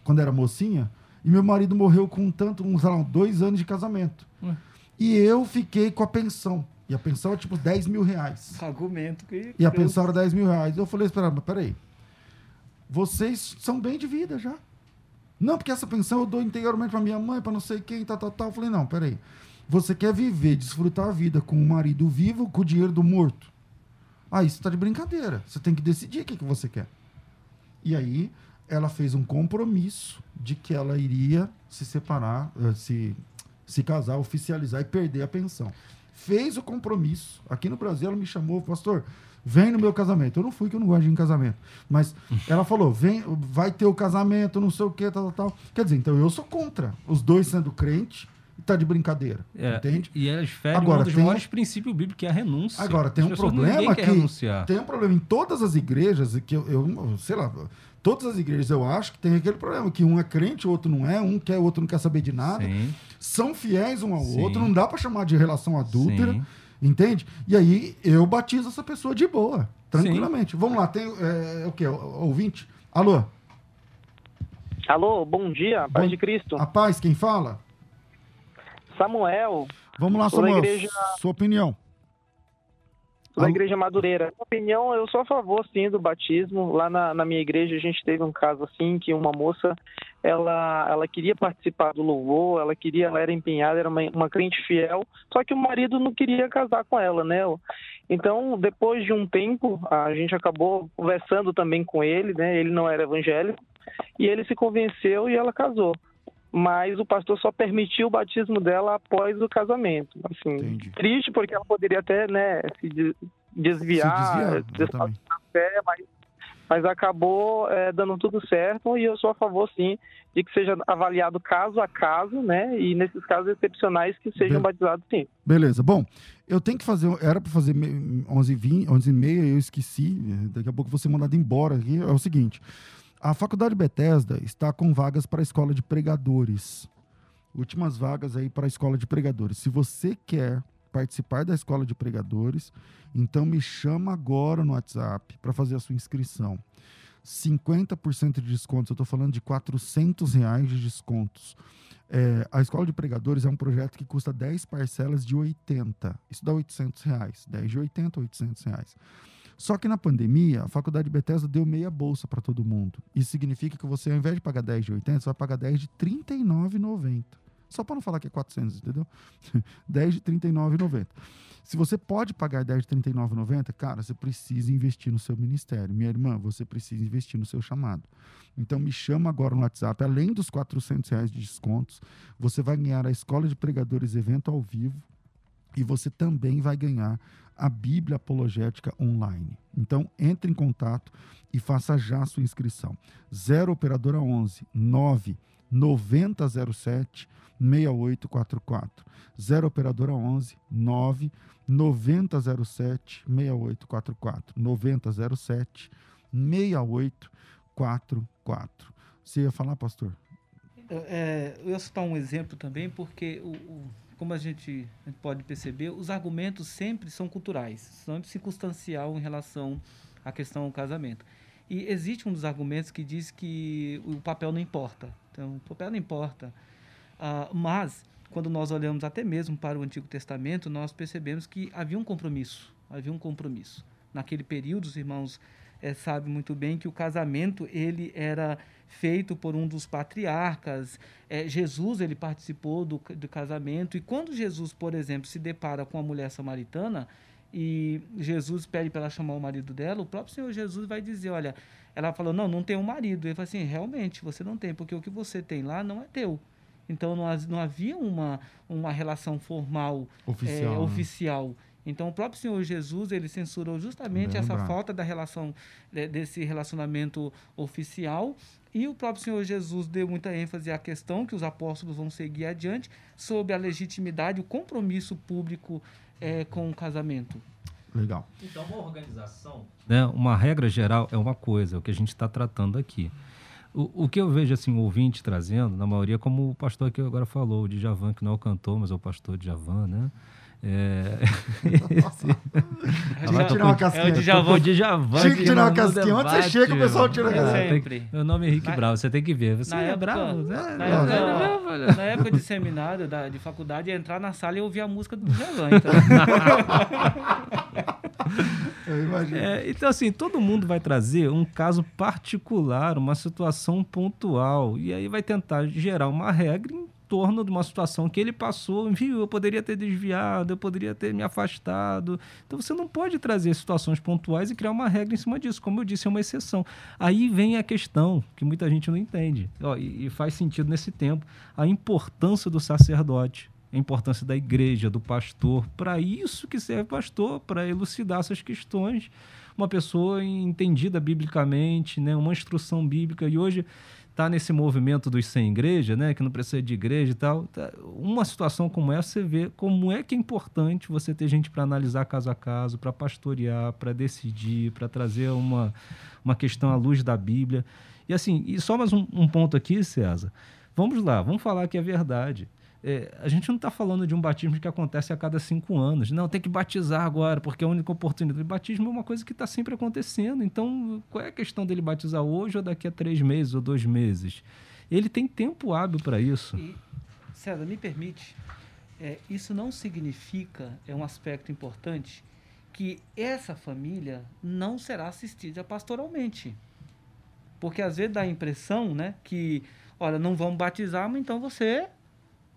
[0.07, 0.89] quando era mocinha,
[1.21, 4.25] e meu marido morreu com tanto, uns, lá, dois anos de casamento.
[4.41, 4.55] Ué.
[4.97, 6.65] E eu fiquei com a pensão.
[6.87, 8.55] E a pensão é tipo 10 mil reais.
[8.63, 9.53] Argumento que.
[9.59, 10.77] E a pensão era 10 mil reais.
[10.77, 11.75] Eu falei, espera, mas peraí.
[12.89, 14.55] Vocês são bem de vida já.
[15.37, 18.17] Não, porque essa pensão eu dou integralmente para minha mãe, para não sei quem, tal,
[18.17, 18.47] tal, tal.
[18.47, 19.17] Eu falei, não, peraí.
[19.67, 23.51] Você quer viver, desfrutar a vida com o marido vivo, com o dinheiro do morto?
[24.31, 25.43] Ah, isso tá de brincadeira.
[25.45, 26.87] Você tem que decidir o que, que você quer.
[27.83, 28.31] E aí,
[28.69, 33.15] ela fez um compromisso de que ela iria se separar, eh, se,
[33.65, 35.71] se casar, oficializar e perder a pensão.
[36.13, 37.41] Fez o compromisso.
[37.49, 39.03] Aqui no Brasil, ela me chamou, pastor,
[39.45, 40.39] vem no meu casamento.
[40.39, 41.55] Eu não fui, que eu não gosto de ir em casamento.
[41.89, 42.13] Mas
[42.47, 45.57] ela falou, vem, vai ter o casamento, não sei o que, tal, tal, tal.
[45.73, 46.93] Quer dizer, então eu sou contra.
[47.07, 49.45] Os dois sendo crente e tá de brincadeira.
[49.55, 50.09] É, entende?
[50.13, 51.23] E elas ferem Agora, um dos tem...
[51.23, 52.83] maiores princípios bíblicos, que é a renúncia.
[52.83, 54.01] Agora, tem As um problema que.
[54.65, 57.51] Tem um problema em todas as igrejas, que eu, eu sei lá,
[58.01, 60.89] todas as igrejas eu acho que tem aquele problema, que um é crente, o outro
[60.89, 62.63] não é, um quer, o outro não quer saber de nada.
[62.63, 62.93] Sim.
[63.19, 64.41] São fiéis um ao Sim.
[64.41, 66.33] outro, não dá para chamar de relação adúltera.
[66.33, 66.45] Sim.
[66.81, 67.25] Entende?
[67.47, 70.51] E aí eu batizo essa pessoa de boa, tranquilamente.
[70.51, 70.57] Sim.
[70.57, 71.85] Vamos lá, tem é, o que?
[71.87, 72.69] Ouvinte?
[72.91, 73.23] Alô?
[74.87, 76.55] Alô, bom dia, paz bom, de Cristo.
[76.55, 77.59] A paz, quem fala?
[78.97, 79.67] Samuel.
[79.99, 80.59] Vamos lá, Samuel.
[80.59, 80.89] Igreja...
[81.19, 81.75] Sua opinião.
[83.37, 84.33] Da Igreja Madureira.
[84.35, 86.73] Na opinião, eu sou a favor, sim, do batismo.
[86.73, 89.75] Lá na, na, minha igreja, a gente teve um caso assim, que uma moça,
[90.23, 94.59] ela, ela queria participar do louvor, ela queria, ela era empenhada, era uma, uma crente
[94.65, 97.43] fiel, só que o marido não queria casar com ela, né?
[98.09, 102.57] Então, depois de um tempo, a gente acabou conversando também com ele, né?
[102.57, 103.63] Ele não era evangélico,
[104.17, 105.93] e ele se convenceu e ela casou
[106.57, 110.19] mas o pastor só permitiu o batismo dela após o casamento.
[110.23, 110.89] Assim, Entendi.
[110.89, 113.15] triste porque ela poderia até, né, se
[113.55, 115.11] desviar, se desviar
[115.53, 115.99] fé, mas,
[116.67, 119.99] mas acabou é, dando tudo certo e eu sou a favor, sim,
[120.35, 124.63] de que seja avaliado caso a caso, né, e nesses casos excepcionais que sejam Be
[124.63, 125.27] batizados, sim.
[125.45, 125.83] Beleza.
[125.83, 126.03] Bom,
[126.47, 130.17] eu tenho que fazer, era para fazer 11h20, 11h30, eu esqueci,
[130.49, 132.59] daqui a pouco vou ser mandado embora aqui, é o seguinte...
[133.19, 136.87] A Faculdade Bethesda está com vagas para a escola de pregadores.
[137.55, 139.57] Últimas vagas aí para a escola de pregadores.
[139.57, 142.71] Se você quer participar da escola de pregadores,
[143.15, 146.59] então me chama agora no WhatsApp para fazer a sua inscrição.
[147.25, 151.57] 50% de descontos, eu estou falando de 400 reais de descontos.
[152.09, 156.17] É, a escola de pregadores é um projeto que custa 10 parcelas de 80.
[156.29, 157.47] Isso dá 800 reais.
[157.49, 158.95] 10 de 80, 800 reais.
[159.57, 162.99] Só que na pandemia, a faculdade Bethesda deu meia bolsa para todo mundo.
[163.15, 165.79] Isso significa que você, ao invés de pagar 10 de 80, você vai pagar 10
[165.79, 167.23] de R$ 39,90.
[167.67, 169.05] Só para não falar que é 400, entendeu?
[169.89, 171.07] 10 de R$ 39,90.
[171.63, 175.93] Se você pode pagar 10 de R$ 39,90, cara, você precisa investir no seu ministério.
[175.93, 178.03] Minha irmã, você precisa investir no seu chamado.
[178.55, 180.03] Então me chama agora no WhatsApp.
[180.03, 181.99] Além dos 400 reais de descontos,
[182.39, 184.95] você vai ganhar a Escola de Pregadores evento ao vivo
[185.77, 187.19] e você também vai ganhar
[187.55, 189.55] a Bíblia Apologética Online.
[189.77, 191.13] Então, entre em contato
[191.53, 192.97] e faça já sua inscrição.
[193.33, 195.37] 0 Operadora 11 9
[195.71, 199.05] 9007 6844.
[199.39, 201.31] 0 Operadora 11 9
[201.67, 204.59] 9007 6844.
[204.59, 205.91] 9007
[206.33, 208.93] 6844.
[209.23, 210.11] Você ia falar, pastor?
[210.89, 214.87] É, eu ia citar um exemplo também, porque o como a gente,
[215.21, 219.79] pode perceber, os argumentos sempre são culturais, são circunstancial em relação
[220.25, 221.25] à questão do casamento.
[221.69, 225.13] E existe um dos argumentos que diz que o papel não importa.
[225.31, 226.53] Então, o papel não importa.
[227.19, 231.99] Uh, mas, quando nós olhamos até mesmo para o Antigo Testamento, nós percebemos que havia
[231.99, 232.73] um compromisso.
[232.89, 233.85] Havia um compromisso.
[234.13, 235.39] Naquele período, os irmãos
[235.81, 238.57] é, sabem muito bem que o casamento ele era
[238.87, 240.99] feito por um dos patriarcas.
[241.29, 245.97] É, Jesus ele participou do, do casamento e quando Jesus, por exemplo, se depara com
[245.97, 247.07] a mulher samaritana
[247.53, 251.29] e Jesus pede para ela chamar o marido dela, o próprio Senhor Jesus vai dizer,
[251.29, 251.55] olha,
[251.95, 253.27] ela falou, não, não tem um marido.
[253.27, 256.05] Ele fala assim, realmente, você não tem, porque o que você tem lá não é
[256.11, 256.39] teu.
[256.89, 260.73] Então não, não havia uma, uma relação formal oficial.
[260.73, 261.55] É, oficial.
[261.87, 264.67] Então, o próprio Senhor Jesus, ele censurou justamente Bem essa lembrado.
[264.67, 265.55] falta da relação,
[265.89, 268.35] desse relacionamento oficial.
[268.73, 272.45] E o próprio Senhor Jesus deu muita ênfase à questão que os apóstolos vão seguir
[272.45, 275.81] adiante sobre a legitimidade, o compromisso público
[276.19, 277.41] é, com o casamento.
[277.95, 278.27] Legal.
[278.43, 282.09] Então, uma organização, né, uma regra geral é uma coisa, é o que a gente
[282.09, 283.09] está tratando aqui.
[283.73, 286.99] O, o que eu vejo, assim, o ouvinte trazendo, na maioria, como o pastor que
[286.99, 290.11] agora falou, o Djavan, que não é o cantor, mas é o pastor Djavan, né?
[290.63, 291.19] É...
[291.63, 293.27] Esse...
[293.27, 294.05] Tinha que tirar uma casquinha.
[294.05, 294.53] É o Djavan.
[294.53, 295.21] O Djavan.
[295.21, 296.15] Tinha que tirar uma casquinha.
[296.15, 297.35] Onde você chega, o pessoal tira a É,
[297.69, 297.81] casquinha.
[297.81, 299.55] que- Meu nome é Henrique Na- Bravo, você tem que ver.
[299.55, 300.55] Você na é época- bravo, né?
[300.55, 304.33] Na Não, época, não, não, na época de seminário, da, de faculdade, ia entrar na
[304.33, 305.69] sala e ouvir a música do Djavan.
[305.75, 305.91] Então,
[308.87, 309.37] Eu imagino.
[309.37, 315.07] É, então, assim, todo mundo vai trazer um caso particular, uma situação pontual, e aí
[315.07, 319.27] vai tentar gerar uma regra em torno de uma situação que ele passou, viu, eu
[319.27, 322.19] poderia ter desviado, eu poderia ter me afastado.
[322.45, 325.61] Então, você não pode trazer situações pontuais e criar uma regra em cima disso.
[325.61, 326.65] Como eu disse, é uma exceção.
[326.99, 330.91] Aí vem a questão, que muita gente não entende, ó, e, e faz sentido nesse
[330.91, 335.67] tempo, a importância do sacerdote a importância da igreja, do pastor.
[335.75, 339.11] Para isso que serve pastor, para elucidar essas questões.
[339.57, 342.15] Uma pessoa entendida biblicamente, né?
[342.15, 343.27] uma instrução bíblica.
[343.27, 343.65] E hoje
[344.17, 346.11] está nesse movimento dos sem igreja, né?
[346.11, 347.43] que não precisa de igreja e tal.
[347.45, 351.51] Tá- Uma situação como essa, você vê como é que é importante você ter gente
[351.51, 355.71] para analisar caso a caso, para pastorear, para decidir, para trazer uma,
[356.25, 357.63] uma questão à luz da Bíblia.
[358.09, 360.33] E assim, e só mais um, um ponto aqui, César.
[360.75, 362.47] Vamos lá, vamos falar que é verdade.
[362.83, 366.11] É, a gente não está falando de um batismo que acontece a cada cinco anos.
[366.11, 368.41] Não, tem que batizar agora, porque é a única oportunidade.
[368.41, 370.43] O batismo é uma coisa que está sempre acontecendo.
[370.43, 373.83] Então, qual é a questão dele batizar hoje ou daqui a três meses ou dois
[373.85, 374.43] meses?
[374.89, 376.55] Ele tem tempo hábil para isso.
[376.57, 376.75] E,
[377.33, 378.35] César, me permite,
[379.01, 382.23] é, isso não significa, é um aspecto importante,
[382.71, 386.55] que essa família não será assistida pastoralmente.
[387.59, 389.63] Porque às vezes dá a impressão né, que,
[389.99, 391.87] olha, não vamos batizar, mas então você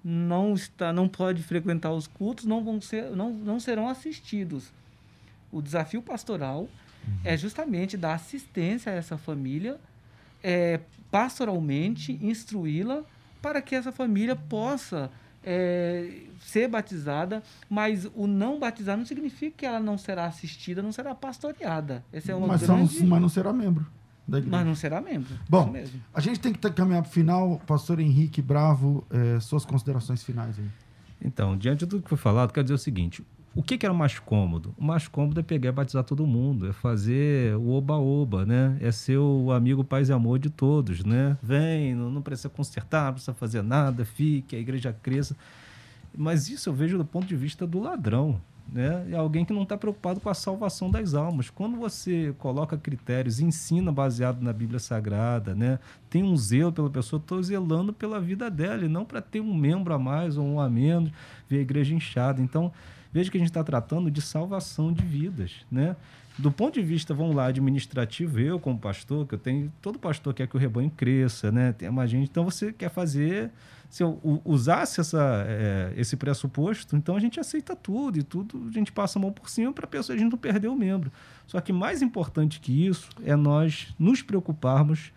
[0.02, 4.72] não está, não pode frequentar os cultos, não vão ser, não, não serão assistidos.
[5.52, 6.68] O desafio pastoral
[7.24, 9.78] é justamente dar assistência a essa família,
[10.42, 10.80] é,
[11.10, 13.02] pastoralmente instruí-la
[13.42, 15.10] para que essa família possa
[15.44, 20.92] é, ser batizada, mas o não batizar não significa que ela não será assistida, não
[20.92, 22.04] será pastoreada.
[22.12, 23.04] Essa é uma mas, são- grande...
[23.04, 23.86] mas não será membro
[24.30, 24.56] da igreja.
[24.56, 25.34] Mas não será membro.
[25.48, 26.00] Bom, isso mesmo.
[26.14, 27.60] A gente tem que caminhar para o final.
[27.66, 30.68] Pastor Henrique Bravo, eh, suas considerações finais aí.
[31.22, 33.22] Então, diante de tudo que foi falado, quero dizer o seguinte:
[33.54, 34.74] o que, que era mais cômodo?
[34.78, 38.78] O mais cômodo é pegar e batizar todo mundo, é fazer o oba-oba, né?
[38.80, 41.36] É ser o amigo paz e amor de todos, né?
[41.42, 45.36] Vem, não, não precisa consertar, não precisa fazer nada, fique, a igreja cresça.
[46.16, 48.40] Mas isso eu vejo do ponto de vista do ladrão.
[48.72, 49.08] Né?
[49.10, 51.50] É alguém que não está preocupado com a salvação das almas.
[51.50, 55.78] Quando você coloca critérios, ensina baseado na Bíblia Sagrada, né?
[56.08, 59.54] tem um zelo pela pessoa, estou zelando pela vida dela, e não para ter um
[59.54, 61.10] membro a mais ou um a menos,
[61.48, 62.40] ver a igreja inchada.
[62.40, 62.72] Então,
[63.12, 65.66] veja que a gente está tratando de salvação de vidas.
[65.70, 65.96] Né?
[66.38, 70.32] Do ponto de vista, vamos lá, administrativo, eu como pastor, que eu tenho, todo pastor
[70.32, 71.72] quer que o rebanho cresça, né?
[71.72, 73.50] Tem mais gente, então você quer fazer
[73.90, 78.72] se eu usasse essa, eh, esse pressuposto, então a gente aceita tudo e tudo a
[78.72, 81.10] gente passa a mão por cima para a pessoa a gente não perder o membro.
[81.46, 85.12] Só que mais importante que isso é nós nos preocuparmos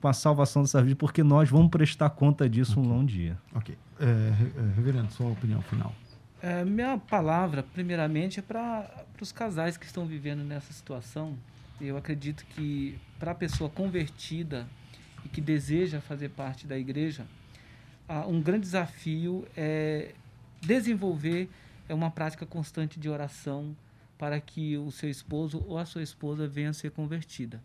[0.00, 3.38] com a salvação dessa vida, porque nós vamos prestar conta disso um longo dia.
[3.54, 3.78] Ok.
[4.00, 4.32] Eh,
[4.74, 5.94] reverendo, sua opinião final.
[6.42, 11.36] É, minha palavra, primeiramente, é para os casais que estão vivendo nessa situação.
[11.80, 14.66] Eu acredito que para a pessoa convertida
[15.24, 17.26] e que deseja fazer parte da igreja,
[18.28, 20.14] um grande desafio é
[20.60, 21.50] desenvolver
[21.88, 23.76] é uma prática constante de oração
[24.18, 27.62] para que o seu esposo ou a sua esposa venha a ser convertida.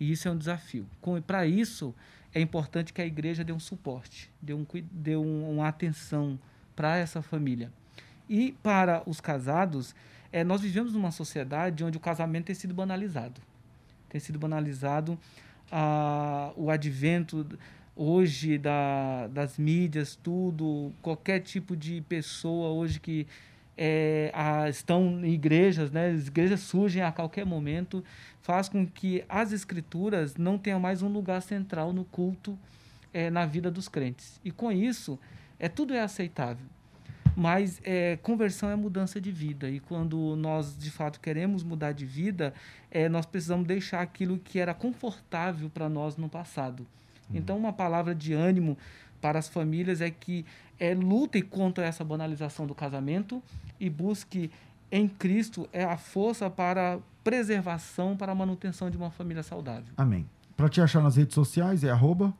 [0.00, 0.86] E isso é um desafio.
[1.26, 1.94] Para isso,
[2.34, 6.38] é importante que a igreja dê um suporte, dê, um, dê um, uma atenção
[6.74, 7.70] para essa família.
[8.28, 9.94] E para os casados,
[10.32, 13.40] é, nós vivemos numa sociedade onde o casamento tem sido banalizado.
[14.08, 15.18] Tem sido banalizado
[15.70, 17.46] ah, o advento
[17.94, 23.26] hoje da, das mídias, tudo, qualquer tipo de pessoa hoje que
[23.76, 26.10] é, a- estão em igrejas, né?
[26.10, 28.04] As igrejas surgem a qualquer momento,
[28.42, 32.58] faz com que as escrituras não tenham mais um lugar central no culto
[33.12, 34.40] é, na vida dos crentes.
[34.44, 35.18] E com isso,
[35.58, 36.66] é tudo é aceitável.
[37.36, 39.68] Mas é, conversão é mudança de vida.
[39.70, 42.52] E quando nós, de fato, queremos mudar de vida,
[42.90, 46.86] é, nós precisamos deixar aquilo que era confortável para nós no passado.
[47.32, 48.76] Então, uma palavra de ânimo
[49.20, 50.44] para as famílias é que
[50.78, 53.42] é, lutem contra essa banalização do casamento
[53.80, 54.50] e busque
[54.90, 59.92] em Cristo é a força para preservação, para a manutenção de uma família saudável.
[59.96, 60.26] Amém.
[60.56, 62.34] Para te achar nas redes sociais é arroba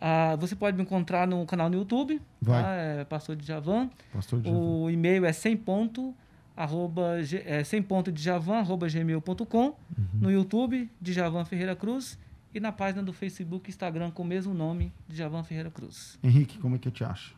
[0.00, 2.62] Ah, você pode me encontrar no canal no YouTube, Vai.
[2.62, 2.72] tá?
[2.74, 3.88] é Pastor de Javan.
[4.12, 4.56] Pastor Djavan.
[4.56, 6.14] O e-mail é 100 ponto
[6.56, 9.76] arroba, é, sem ponto de Javan, arroba gmail.com,
[10.14, 12.18] no YouTube, de Javan Ferreira Cruz,
[12.54, 16.18] e na página do Facebook e Instagram com o mesmo nome, de Javan Ferreira Cruz.
[16.24, 17.36] Henrique, como é que eu te acho?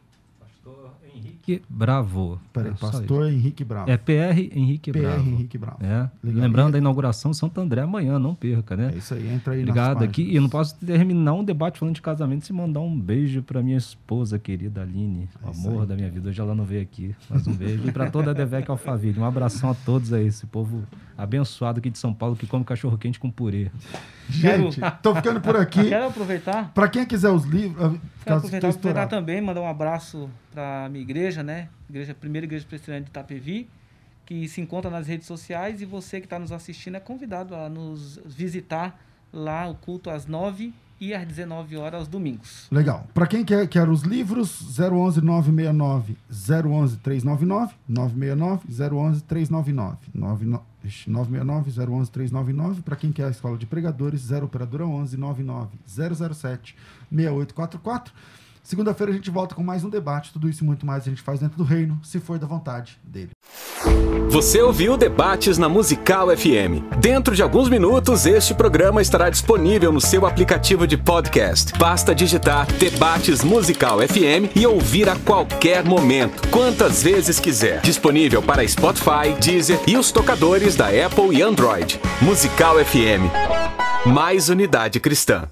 [1.14, 2.38] Henrique Bravo.
[2.52, 3.90] Peraí, É pastor Henrique Bravo.
[3.90, 5.28] É PR Henrique PR Bravo.
[5.28, 5.78] Henrique Bravo.
[5.82, 6.08] É.
[6.22, 8.90] Lembrando E- da inauguração Santo André amanhã, não perca, né?
[8.94, 10.22] É isso aí, entra aí nas Obrigado aqui.
[10.22, 13.62] E eu não posso terminar um debate falando de casamento sem mandar um beijo pra
[13.62, 15.86] minha esposa querida Aline, o É amor aí.
[15.88, 16.28] da minha vida.
[16.28, 17.88] Hoje ela não veio aqui, mas um beijo.
[17.88, 19.18] E pra toda a Devec Alphaville.
[19.18, 20.84] Um abração a todos aí, esse povo
[21.16, 23.70] abençoado aqui de São Paulo que come cachorro quente com purê.
[24.28, 25.82] Gente, tô ficando por aqui.
[25.88, 30.28] Quero aproveitar Pra quem quiser os livros, ah, Quero aproveitar, aproveitar também, mandar um abraço
[30.58, 31.68] para a minha igreja, né?
[31.88, 33.68] Igreja, primeira igreja presbiteriana de Itapevi,
[34.26, 37.68] que se encontra nas redes sociais e você que está nos assistindo é convidado a
[37.68, 39.00] nos visitar
[39.32, 42.66] lá o culto às 9 e às 19 horas aos domingos.
[42.72, 43.06] Legal.
[43.14, 51.08] Pra quem quer, quer os livros, 011 969 011 399 969 011 399 99 ixi,
[51.08, 56.74] 969 011 399 Pra quem quer a escola de pregadores, 0 operadora 11 99 007
[57.12, 58.12] 6844.
[58.68, 61.22] Segunda-feira a gente volta com mais um debate, tudo isso e muito mais a gente
[61.22, 63.30] faz dentro do reino, se for da vontade dele.
[64.28, 66.84] Você ouviu Debates na Musical FM.
[67.00, 71.72] Dentro de alguns minutos, este programa estará disponível no seu aplicativo de podcast.
[71.78, 77.80] Basta digitar Debates Musical FM e ouvir a qualquer momento, quantas vezes quiser.
[77.80, 81.98] Disponível para Spotify, Deezer e os tocadores da Apple e Android.
[82.20, 83.32] Musical FM.
[84.04, 85.48] Mais unidade cristã.